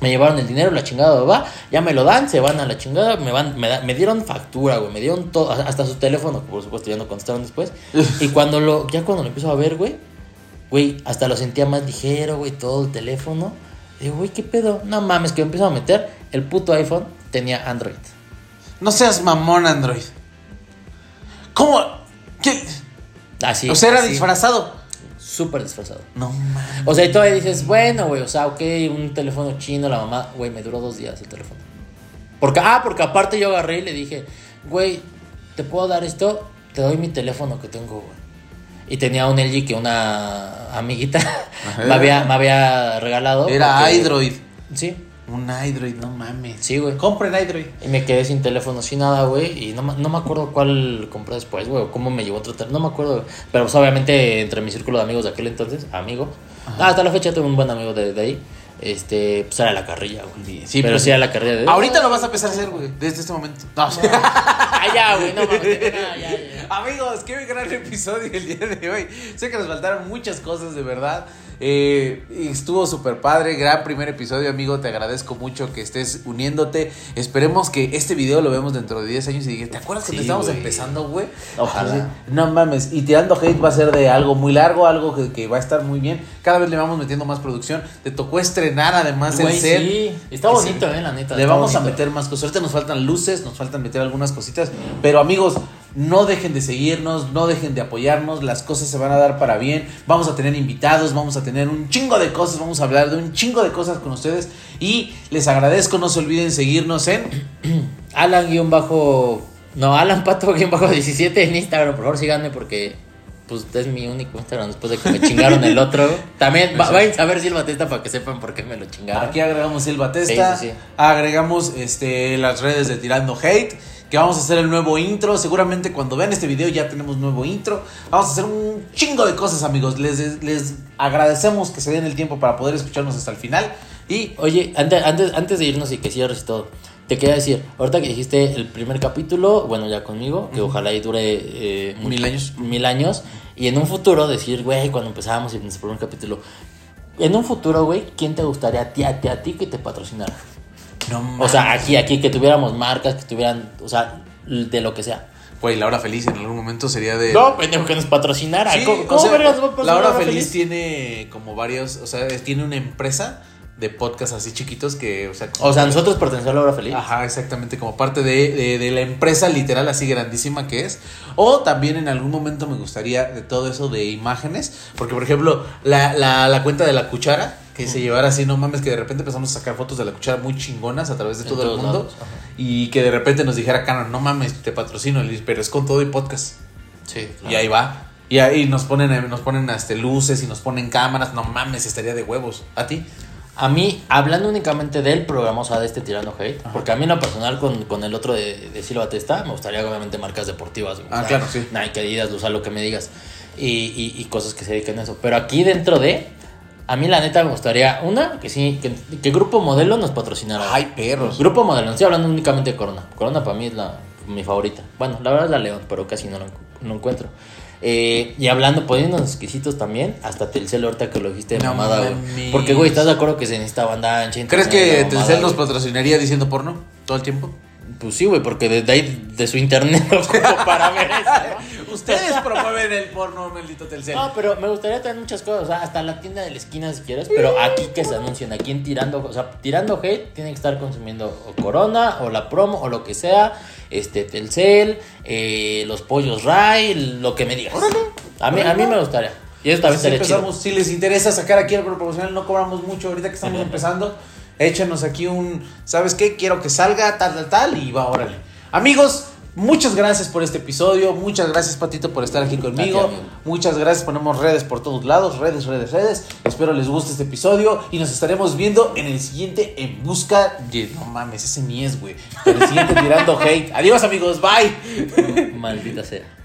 Me 0.04 0.10
llevaron 0.10 0.38
el 0.38 0.46
dinero, 0.46 0.70
la 0.72 0.84
chingada, 0.84 1.22
va, 1.24 1.46
ya 1.72 1.80
me 1.82 1.94
lo 1.94 2.04
dan, 2.04 2.30
se 2.30 2.40
van 2.42 2.60
a 2.60 2.66
la 2.66 2.78
chingada, 2.78 3.16
me 3.16 3.32
van, 3.32 3.58
me, 3.58 3.70
da- 3.70 3.82
me 3.82 3.96
dieron 3.96 4.26
factura, 4.26 4.78
güey, 4.78 4.92
me 4.92 5.00
dieron 5.00 5.32
todo, 5.32 5.52
hasta 5.52 5.86
su 5.86 5.96
teléfono, 5.96 6.42
que 6.44 6.52
por 6.52 6.62
supuesto 6.62 6.90
ya 6.90 6.98
no 6.98 7.08
contestaron 7.08 7.42
después. 7.44 7.72
y 8.20 8.28
cuando 8.30 8.60
lo, 8.60 8.88
ya 8.90 9.04
cuando 9.04 9.24
lo 9.24 9.30
empiezo 9.30 9.50
a 9.50 9.56
ver, 9.56 9.76
güey, 9.76 9.96
güey, 10.70 10.98
hasta 11.06 11.28
lo 11.28 11.38
sentía 11.38 11.66
más 11.66 11.84
ligero, 11.86 12.38
güey, 12.38 12.52
todo 12.52 12.84
el 12.86 12.92
teléfono. 12.92 13.54
Digo, 14.02 14.18
güey, 14.18 14.30
¿qué 14.30 14.44
pedo? 14.44 14.82
No 14.84 15.00
mames, 15.02 15.32
que 15.32 15.42
me 15.42 15.46
empiezo 15.46 15.66
a 15.68 15.70
meter, 15.70 16.10
el 16.34 16.44
puto 16.44 16.74
iPhone 16.74 17.06
tenía 17.32 17.70
Android. 17.70 17.96
No 18.82 18.92
seas 18.92 19.22
mamón, 19.24 19.66
Android. 19.66 20.04
¿Cómo? 21.54 21.80
¿Qué? 22.42 22.62
Así. 23.44 23.70
o 23.70 23.76
sea, 23.76 23.90
era 23.90 24.00
así, 24.00 24.10
disfrazado. 24.10 24.74
Súper 25.34 25.64
disfrazado. 25.64 26.02
No 26.14 26.30
mames. 26.32 26.84
O 26.86 26.94
sea, 26.94 27.06
y 27.06 27.12
todavía 27.12 27.34
dices, 27.34 27.66
bueno, 27.66 28.06
güey, 28.08 28.22
o 28.22 28.28
sea, 28.28 28.46
ok, 28.46 28.62
un 28.92 29.16
teléfono 29.16 29.58
chino, 29.58 29.90
la 29.90 29.98
mamá, 29.98 30.30
güey, 30.38 30.52
me 30.52 30.62
duró 30.62 30.80
dos 30.80 30.98
días 30.98 31.20
el 31.22 31.28
teléfono. 31.28 31.60
Porque, 32.40 32.60
ah, 32.64 32.82
porque 32.84 33.02
aparte 33.02 33.40
yo 33.40 33.50
agarré 33.50 33.80
y 33.80 33.82
le 33.82 33.94
dije, 33.94 34.26
güey, 34.70 35.00
¿te 35.56 35.64
puedo 35.64 35.88
dar 35.88 36.04
esto? 36.04 36.48
Te 36.76 36.82
doy 36.84 36.98
mi 36.98 37.08
teléfono 37.08 37.60
que 37.60 37.68
tengo, 37.68 38.02
güey. 38.02 38.16
Y 38.90 38.98
tenía 38.98 39.26
un 39.26 39.40
LG 39.40 39.66
que 39.66 39.74
una 39.74 40.78
amiguita 40.78 41.20
me 41.88 41.94
había, 41.96 42.26
me 42.26 42.34
había 42.36 43.00
regalado. 43.00 43.48
Era 43.50 43.80
porque- 43.80 43.96
Android. 43.98 44.34
Sí, 44.76 44.96
Un 45.28 45.50
Android, 45.50 45.96
no 45.96 46.10
mames. 46.10 46.58
sí, 46.60 46.78
güey. 46.80 46.98
Compren 46.98 47.34
Android. 47.34 47.66
Y 47.84 47.88
me 47.88 48.04
quedé 48.04 48.26
sin 48.26 48.42
teléfono, 48.42 48.82
sin 48.82 49.00
nada, 49.00 49.24
güey. 49.26 49.70
Y 49.70 49.74
no, 49.74 49.82
me- 49.82 49.96
no 49.96 50.10
me 50.10 50.18
acuerdo 50.18 50.52
cuál 50.52 51.08
compré 51.12 51.36
después, 51.36 51.68
güey. 51.68 51.84
O 51.84 51.92
cómo 51.92 52.10
me 52.10 52.26
llevó 52.26 52.38
otro 52.40 52.54
teléfono. 52.54 52.80
No 52.80 52.88
me 52.88 52.92
acuerdo. 52.94 53.14
güey. 53.22 53.26
Pero 53.52 53.64
pues, 53.64 53.76
obviamente 53.76 54.42
entre 54.42 54.60
mi 54.62 54.70
círculo 54.72 54.98
de 54.98 55.06
amigos 55.06 55.24
de 55.24 55.30
aquel 55.30 55.48
entonces, 55.48 55.88
amigos. 55.94 56.28
Ah, 56.80 56.88
hasta 56.90 57.04
la 57.04 57.12
fecha 57.12 57.34
tuve 57.34 57.46
un 57.46 57.56
buen 57.56 57.70
amigo 57.70 57.94
de, 57.94 58.12
de 58.14 58.22
ahí. 58.22 58.40
Este, 58.82 59.46
pues 59.48 59.58
era 59.62 59.72
la 59.72 59.86
carrilla, 59.86 60.24
güey. 60.44 60.64
Sí, 60.68 60.82
pero 60.82 61.00
sí 61.00 61.10
era 61.10 61.18
la 61.18 61.32
carrilla 61.32 61.56
de. 61.56 61.68
Ahorita 61.70 62.02
lo 62.02 62.10
vas 62.10 62.22
a 62.24 62.26
empezar 62.26 62.50
a 62.50 62.54
hacer, 62.54 62.70
güey. 62.70 62.90
Desde 63.00 63.22
este 63.22 63.32
momento. 63.32 63.62
No, 63.78 63.84
Ah, 64.04 64.88
ya, 64.94 65.16
güey. 65.16 65.32
No 65.34 65.46
mames. 65.46 65.94
nada, 65.94 66.18
ya, 66.18 66.32
ya. 66.32 66.63
Amigos, 66.78 67.24
qué 67.24 67.46
gran 67.46 67.72
episodio 67.72 68.32
el 68.34 68.48
día 68.48 68.68
de 68.68 68.90
hoy. 68.90 69.08
Sé 69.36 69.52
que 69.52 69.58
nos 69.60 69.68
faltaron 69.68 70.08
muchas 70.08 70.40
cosas, 70.40 70.74
de 70.74 70.82
verdad. 70.82 71.28
Eh, 71.60 72.24
estuvo 72.50 72.88
súper 72.88 73.22
padre, 73.22 73.54
gran 73.56 73.84
primer 73.84 74.10
episodio, 74.10 74.50
amigo. 74.50 74.80
Te 74.80 74.88
agradezco 74.88 75.36
mucho 75.36 75.72
que 75.72 75.82
estés 75.82 76.22
uniéndote. 76.26 76.92
Esperemos 77.16 77.70
que 77.70 77.96
este 77.96 78.16
video 78.16 78.42
lo 78.42 78.50
vemos 78.50 78.74
dentro 78.74 79.02
de 79.04 79.08
10 79.08 79.28
años 79.28 79.46
y 79.46 79.50
digas, 79.50 79.70
¿te 79.70 79.78
acuerdas 79.78 80.06
Sí, 80.08 80.14
que 80.16 80.22
estábamos 80.22 80.50
empezando, 80.50 81.08
güey? 81.10 81.28
Ojalá. 81.60 81.94
Sí. 81.94 82.02
No 82.34 82.52
mames. 82.52 82.92
Y 82.92 83.04
tirando 83.04 83.36
hate 83.40 83.64
va 83.64 83.70
a 83.70 83.72
ser 83.72 83.92
de 83.92 84.10
algo 84.10 84.34
muy 84.34 84.52
largo, 84.52 84.88
algo 84.88 85.16
que, 85.16 85.32
que 85.32 85.48
va 85.48 85.58
a 85.58 85.60
estar 85.60 85.84
muy 85.84 86.00
bien. 86.00 86.26
Cada 86.42 86.58
vez 86.58 86.72
le 86.72 86.76
vamos 86.78 86.98
metiendo 86.98 87.24
más 87.24 87.40
producción. 87.40 87.84
Te 88.04 88.10
tocó 88.10 88.40
estrenar 88.40 88.96
además 88.96 89.38
el 89.40 89.46
Güey, 89.46 89.60
set. 89.60 89.80
sí. 89.80 90.16
Está 90.32 90.50
bonito, 90.50 90.90
se- 90.92 90.98
eh, 90.98 91.02
la 91.02 91.12
neta. 91.12 91.36
Le 91.36 91.46
vamos 91.46 91.76
a 91.76 91.82
meter 91.82 92.10
más 92.10 92.28
cosas. 92.30 92.46
Ahorita 92.46 92.62
nos 92.62 92.72
faltan 92.72 93.06
luces, 93.06 93.42
nos 93.46 93.54
faltan 93.56 93.84
meter 93.84 94.02
algunas 94.02 94.32
cositas. 94.32 94.72
Pero 95.04 95.20
amigos, 95.20 95.54
no 95.96 96.26
dejen 96.26 96.54
de 96.54 96.62
seguirnos, 96.62 97.32
no 97.34 97.46
dejen 97.48 97.76
de 97.76 97.82
apoyarnos. 97.82 98.42
Las 98.44 98.64
cosas 98.64 98.88
se 98.88 98.98
van 98.98 99.12
a 99.12 99.18
dar 99.18 99.38
para 99.40 99.58
bien. 99.58 99.88
Vamos 100.08 100.28
a 100.28 100.36
tener 100.36 100.56
invitados, 100.56 101.14
vamos 101.14 101.38
a 101.38 101.44
tener 101.44 101.70
un 101.70 101.90
chingo 101.90 102.18
de 102.20 102.32
cosas. 102.34 102.60
Vamos 102.60 102.82
a 102.82 102.86
hablar 102.86 103.10
de 103.12 103.18
un 103.18 103.34
chingo 103.34 103.64
de 103.64 103.72
cosas 103.72 104.00
con 104.00 104.12
ustedes. 104.12 104.50
Y 104.80 105.14
les 105.30 105.48
agradezco, 105.48 105.98
no 105.98 106.10
se 106.10 106.20
olviden 106.20 106.52
seguirnos 106.52 107.08
en. 107.08 107.24
Alan 108.14 108.50
guion 108.50 108.70
bajo. 108.70 109.42
No, 109.76 109.96
Alan 109.98 110.24
Pato 110.24 110.54
guion 110.54 110.70
bajo 110.72 110.88
17 110.88 111.44
en 111.44 111.56
Instagram. 111.56 111.96
Por 111.96 112.04
favor, 112.06 112.18
síganme 112.18 112.50
porque. 112.50 112.96
Pues 113.46 113.66
es 113.74 113.88
mi 113.88 114.08
único 114.08 114.38
Instagram 114.38 114.68
después 114.68 114.90
de 114.92 114.98
que 114.98 115.12
me 115.12 115.20
chingaron 115.28 115.64
el 115.66 115.78
otro. 115.78 116.10
También 116.40 116.72
va- 116.80 116.90
vayan 116.90 117.20
a 117.20 117.26
ver 117.26 117.42
si 117.42 117.48
el 117.48 117.54
Batista 117.54 117.90
para 117.90 118.02
que 118.02 118.08
sepan 118.10 118.40
por 118.40 118.54
qué 118.54 118.64
me 118.64 118.78
lo 118.78 118.86
chingaron. 118.86 119.28
Aquí 119.30 119.42
agregamos 119.42 119.86
el 119.88 119.98
Batesta. 119.98 120.56
Sí, 120.56 120.68
sí, 120.68 120.72
sí. 120.72 120.78
Agregamos 120.96 121.74
este, 121.78 122.38
las 122.38 122.62
redes 122.62 122.88
de 122.88 122.96
Tirando 122.96 123.36
Hate. 123.38 123.78
Que 124.14 124.20
vamos 124.20 124.38
a 124.38 124.42
hacer 124.42 124.60
el 124.60 124.70
nuevo 124.70 124.96
intro. 125.00 125.40
Seguramente 125.40 125.92
cuando 125.92 126.16
vean 126.16 126.32
este 126.32 126.46
video 126.46 126.68
ya 126.70 126.88
tenemos 126.88 127.18
nuevo 127.18 127.46
intro. 127.46 127.82
Vamos 128.12 128.28
a 128.28 128.32
hacer 128.34 128.46
un 128.46 128.86
chingo 128.94 129.26
de 129.26 129.34
cosas, 129.34 129.64
amigos. 129.64 129.98
Les, 129.98 130.44
les 130.44 130.76
agradecemos 131.00 131.72
que 131.72 131.82
se 131.82 131.90
den 131.90 132.06
el 132.06 132.14
tiempo 132.14 132.38
para 132.40 132.56
poder 132.56 132.76
escucharnos 132.76 133.16
hasta 133.16 133.32
el 133.32 133.38
final. 133.38 133.74
Y 134.08 134.34
Oye, 134.38 134.72
antes, 134.78 135.04
antes, 135.04 135.34
antes 135.34 135.58
de 135.58 135.66
irnos 135.66 135.92
y 135.92 135.98
que 135.98 136.12
cierres 136.12 136.42
y 136.44 136.46
todo, 136.46 136.68
te 137.08 137.18
quería 137.18 137.34
decir, 137.34 137.64
ahorita 137.80 138.02
que 138.02 138.10
dijiste 138.10 138.54
el 138.54 138.68
primer 138.68 139.00
capítulo, 139.00 139.66
bueno, 139.66 139.88
ya 139.90 140.04
conmigo, 140.04 140.52
que 140.54 140.62
ojalá 140.62 140.94
y 140.94 141.00
dure 141.02 141.20
eh, 141.24 141.96
Mil 142.04 142.10
mucho- 142.12 142.26
años. 142.28 142.54
Mil 142.60 142.86
años. 142.86 143.24
Y 143.56 143.66
en 143.66 143.80
un 143.80 143.88
futuro 143.88 144.28
decir, 144.28 144.62
güey, 144.62 144.92
cuando 144.92 145.10
empezábamos 145.10 145.56
en 145.56 145.64
nuestro 145.64 145.88
primer 145.88 145.98
capítulo, 145.98 146.38
en 147.18 147.36
un 147.36 147.44
futuro, 147.44 147.84
güey, 147.86 148.04
¿quién 148.16 148.36
te 148.36 148.44
gustaría 148.44 148.82
a 148.82 148.94
ti, 148.94 149.04
a 149.06 149.20
ti, 149.20 149.28
a 149.30 149.42
ti 149.42 149.54
que 149.54 149.66
te 149.66 149.80
patrocinara? 149.80 150.36
No 151.10 151.38
O 151.40 151.48
sea, 151.50 151.72
aquí, 151.74 151.96
aquí, 151.96 152.20
que 152.22 152.30
tuviéramos 152.30 152.74
marcas, 152.78 153.16
que 153.16 153.24
tuvieran, 153.24 153.70
o 153.82 153.90
sea, 153.90 154.22
de 154.46 154.82
lo 154.82 154.94
que 154.94 155.04
sea. 155.04 155.28
Güey, 155.62 155.78
la 155.78 155.86
hora 155.88 156.00
feliz 156.00 156.28
en 156.28 156.38
algún 156.38 156.58
momento 156.58 156.90
sería 156.90 157.18
de. 157.18 157.32
No, 157.32 157.56
pendejo, 157.56 157.86
que 157.86 157.96
nos 157.96 158.06
patrocinara. 158.06 158.74
Sí, 158.74 158.84
¿Cómo, 158.84 159.06
cómo 159.08 159.22
sea, 159.22 159.32
la 159.84 159.96
hora 159.96 160.12
feliz, 160.14 160.52
tiene 160.52 161.28
como 161.32 161.56
varios. 161.56 161.98
O 161.98 162.08
sea, 162.08 162.28
tiene 162.44 162.66
una 162.66 162.76
empresa 162.76 163.44
de 163.78 163.90
podcast 163.90 164.34
así 164.34 164.52
chiquitos 164.52 164.98
que. 164.98 165.30
O 165.30 165.34
sea, 165.34 165.50
como- 165.52 165.70
O 165.70 165.74
sea, 165.74 165.86
nosotros 165.86 166.18
pertenecemos 166.18 166.52
a 166.52 166.56
la 166.56 166.62
hora 166.64 166.74
feliz. 166.74 166.94
Ajá, 166.94 167.24
exactamente, 167.24 167.80
como 167.80 167.96
parte 167.96 168.24
de, 168.24 168.52
de- 168.52 168.78
de 168.78 168.92
la 168.92 169.02
empresa 169.02 169.48
literal 169.48 169.88
así 169.88 170.06
grandísima 170.06 170.68
que 170.68 170.84
es. 170.84 171.00
O 171.38 171.60
también 171.62 171.96
en 171.96 172.10
algún 172.10 172.30
momento 172.32 172.68
me 172.68 172.76
gustaría 172.76 173.24
de 173.24 173.42
todo 173.42 173.72
eso 173.72 173.88
de 173.88 174.04
imágenes. 174.04 174.78
Porque, 174.98 175.14
por 175.14 175.24
ejemplo, 175.24 175.66
la, 175.86 176.12
la, 176.14 176.50
la 176.50 176.62
cuenta 176.64 176.86
de 176.86 176.92
la 176.92 177.08
cuchara, 177.10 177.58
que 177.76 177.88
se 177.88 178.02
llevara 178.02 178.28
así, 178.28 178.46
no 178.46 178.58
mames, 178.58 178.82
que 178.82 178.92
de 178.92 178.96
repente 178.96 179.22
empezamos 179.22 179.56
a 179.56 179.60
sacar 179.60 179.76
fotos 179.76 179.98
de 179.98 180.06
la 180.06 180.12
cuchara 180.12 180.42
muy 180.42 180.56
chingonas 180.56 181.10
a 181.10 181.18
través 181.18 181.40
de 181.40 181.46
todo 181.46 181.64
el 181.64 181.82
mundo. 181.82 182.04
lados, 182.04 182.14
y 182.58 182.88
que 182.90 183.02
de 183.02 183.12
repente 183.12 183.44
nos 183.44 183.56
dijera 183.56 183.84
Canon, 183.84 184.12
no 184.12 184.20
mames, 184.20 184.54
te 184.62 184.72
patrocino, 184.72 185.22
pero 185.46 185.62
es 185.62 185.70
con 185.70 185.86
todo 185.86 186.02
y 186.02 186.06
podcast. 186.06 186.56
Sí, 187.06 187.28
Y 187.50 187.56
ahí 187.56 187.68
va. 187.68 188.08
Y 188.30 188.40
ahí 188.40 188.66
nos 188.66 188.84
ponen, 188.84 189.30
nos 189.30 189.42
ponen 189.42 189.70
este, 189.70 189.96
luces 189.96 190.42
y 190.44 190.48
nos 190.48 190.60
ponen 190.60 190.90
cámaras. 190.90 191.34
No 191.34 191.44
mames, 191.44 191.86
estaría 191.86 192.16
de 192.16 192.24
huevos. 192.24 192.64
¿A 192.76 192.88
ti? 192.88 193.06
A 193.56 193.70
mí, 193.70 194.04
hablando 194.10 194.50
únicamente 194.50 195.04
del 195.04 195.26
programa, 195.28 195.62
o 195.62 195.64
sea, 195.64 195.80
de 195.80 195.86
este 195.86 196.02
Tirando 196.02 196.36
Hate, 196.40 196.60
porque 196.74 196.92
a 196.92 196.96
mí 196.96 197.04
en 197.04 197.10
lo 197.10 197.20
personal 197.20 197.60
con, 197.60 197.84
con 197.86 198.04
el 198.04 198.16
otro 198.16 198.34
de, 198.34 198.72
de 198.74 198.82
Silva 198.82 199.10
Testa, 199.10 199.44
me 199.44 199.52
gustaría 199.52 199.88
obviamente 199.88 200.18
marcas 200.18 200.48
deportivas. 200.48 201.02
Ah, 201.12 201.26
claro, 201.28 201.46
sí. 201.52 201.68
Nike, 201.72 202.00
Adidas, 202.00 202.32
Luz, 202.32 202.42
lo 202.44 202.64
que 202.64 202.72
me 202.72 202.82
digas. 202.82 203.12
Y, 203.56 203.68
y, 203.68 204.16
y 204.18 204.26
cosas 204.26 204.56
que 204.56 204.66
se 204.66 204.72
dediquen 204.72 204.98
a 204.98 205.04
eso. 205.04 205.20
Pero 205.22 205.36
aquí 205.36 205.64
dentro 205.64 206.00
de, 206.00 206.28
a 206.88 206.96
mí 206.96 207.08
la 207.08 207.20
neta 207.22 207.44
me 207.44 207.52
gustaría, 207.52 208.02
una, 208.04 208.40
que 208.40 208.50
sí, 208.50 208.80
que, 208.82 208.94
que 209.20 209.32
Grupo 209.32 209.60
Modelo 209.62 209.98
nos 209.98 210.12
patrocinara. 210.12 210.74
Ay, 210.74 210.94
perros. 210.96 211.38
Grupo 211.38 211.64
Modelo, 211.64 211.86
no 211.88 211.92
estoy 211.92 212.06
hablando 212.06 212.28
únicamente 212.28 212.72
de 212.72 212.78
Corona. 212.78 213.04
Corona 213.16 213.44
para 213.44 213.58
mí 213.58 213.68
es 213.68 213.74
la, 213.74 214.00
mi 214.28 214.44
favorita. 214.44 214.82
Bueno, 215.00 215.18
la 215.24 215.32
verdad 215.32 215.46
es 215.46 215.52
la 215.52 215.60
León, 215.60 215.82
pero 215.88 216.08
casi 216.08 216.28
no 216.28 216.38
encu- 216.38 216.52
no 216.82 216.96
encuentro. 216.96 217.28
Eh, 217.86 218.36
y 218.38 218.48
hablando, 218.48 218.88
poniéndonos 218.88 219.28
exquisitos 219.30 219.78
también, 219.78 220.16
hasta 220.24 220.50
Telcel 220.52 220.86
ahorita 220.86 221.10
que 221.10 221.20
lo 221.20 221.30
dijiste 221.30 221.58
de 221.58 221.64
No 221.66 221.72
mamada, 221.74 222.10
güey. 222.12 222.52
Porque, 222.52 222.74
güey, 222.74 222.90
¿estás 222.90 223.06
de 223.06 223.12
acuerdo 223.12 223.36
que 223.36 223.46
se 223.46 223.58
necesita 223.58 223.86
banda 223.86 224.22
ancha? 224.22 224.40
¿Crees 224.48 224.68
que 224.70 224.86
la 224.88 224.94
mamada, 224.94 225.10
Telcel 225.10 225.42
nos 225.42 225.54
patrocinaría 225.54 226.18
diciendo 226.18 226.48
porno 226.48 226.78
todo 227.06 227.18
el 227.18 227.24
tiempo? 227.24 227.50
Pues 228.00 228.16
sí, 228.16 228.26
güey, 228.26 228.42
porque 228.42 228.70
desde 228.70 228.92
ahí, 228.92 229.26
de 229.36 229.48
su 229.48 229.58
internet 229.58 230.04
lo 230.12 230.22
ocupo 230.22 230.66
para 230.66 230.92
ver 230.92 231.12
eso. 231.12 231.84
¿no? 231.88 231.94
Ustedes 231.94 232.34
promueven 232.44 232.92
el 232.92 233.06
porno, 233.06 233.50
maldito 233.50 233.86
Telcel. 233.86 234.16
No, 234.16 234.32
pero 234.34 234.56
me 234.60 234.68
gustaría 234.68 235.02
tener 235.02 235.18
muchas 235.18 235.44
cosas, 235.44 235.64
o 235.64 235.68
sea, 235.68 235.84
hasta 235.84 236.02
la 236.02 236.20
tienda 236.22 236.42
de 236.42 236.50
la 236.50 236.58
esquina 236.58 236.92
si 236.92 237.02
quieres, 237.02 237.30
pero 237.34 237.60
aquí 237.60 237.88
que 237.94 238.04
se 238.04 238.16
anuncien, 238.16 238.52
aquí 238.52 238.72
en 238.72 238.84
tirando, 238.84 239.24
o 239.24 239.32
sea, 239.32 239.52
tirando 239.62 240.00
hate, 240.02 240.34
tienen 240.34 240.54
que 240.54 240.58
estar 240.58 240.80
consumiendo 240.80 241.28
o 241.48 241.62
Corona, 241.62 242.18
o 242.22 242.30
la 242.30 242.50
promo, 242.50 242.80
o 242.82 242.90
lo 242.90 243.04
que 243.04 243.14
sea, 243.14 243.54
este, 243.92 244.24
Telcel, 244.24 245.00
eh, 245.24 245.84
los 245.88 246.02
pollos 246.02 246.44
Ray, 246.44 246.96
lo 247.22 247.36
que 247.36 247.46
me 247.46 247.56
digas. 247.56 247.76
A 248.40 248.50
mí, 248.50 248.62
a 248.62 248.74
mí 248.74 248.86
me 248.88 249.00
gustaría. 249.00 249.32
Y 249.64 249.70
eso 249.70 249.82
también 249.82 250.00
si, 250.00 250.08
chido. 250.08 250.16
empezamos, 250.16 250.62
si 250.62 250.72
les 250.72 250.90
interesa 250.90 251.32
sacar 251.32 251.58
aquí 251.58 251.76
algo 251.76 251.96
promocional, 251.96 252.34
no 252.34 252.46
cobramos 252.46 252.84
mucho 252.84 253.10
ahorita 253.10 253.30
que 253.30 253.36
estamos 253.36 253.62
empezando. 253.62 254.16
Échenos 254.64 255.04
aquí 255.04 255.28
un, 255.28 255.64
¿sabes 255.86 256.16
qué? 256.16 256.36
Quiero 256.36 256.62
que 256.62 256.70
salga 256.70 257.18
tal, 257.18 257.36
tal, 257.36 257.50
tal 257.50 257.78
y 257.78 257.92
va, 257.92 258.08
órale. 258.08 258.36
Amigos, 258.72 259.26
Muchas 259.56 259.96
gracias 259.96 260.30
por 260.30 260.42
este 260.42 260.58
episodio. 260.58 261.14
Muchas 261.14 261.52
gracias, 261.52 261.76
Patito, 261.76 262.12
por 262.12 262.24
estar 262.24 262.42
aquí 262.42 262.58
conmigo. 262.58 263.12
Muchas 263.46 263.78
gracias. 263.78 264.04
Ponemos 264.04 264.40
redes 264.40 264.64
por 264.64 264.82
todos 264.82 265.06
lados. 265.06 265.38
Redes, 265.38 265.66
redes, 265.66 265.92
redes. 265.92 266.26
Espero 266.44 266.74
les 266.74 266.88
guste 266.88 267.12
este 267.12 267.24
episodio. 267.24 267.80
Y 267.92 268.00
nos 268.00 268.12
estaremos 268.12 268.58
viendo 268.58 268.94
en 268.96 269.06
el 269.06 269.20
siguiente 269.20 269.76
En 269.78 270.02
Busca 270.02 270.58
de. 270.72 270.90
No 270.96 271.06
mames, 271.06 271.44
ese 271.44 271.62
ni 271.62 271.86
es, 271.86 272.02
güey. 272.02 272.16
En 272.46 272.62
el 272.62 272.68
siguiente 272.68 272.96
Tirando 272.96 273.38
Hate. 273.38 273.72
Adiós, 273.76 274.04
amigos. 274.04 274.42
Bye. 274.42 275.54
Maldita 275.54 276.04
sea. 276.04 276.43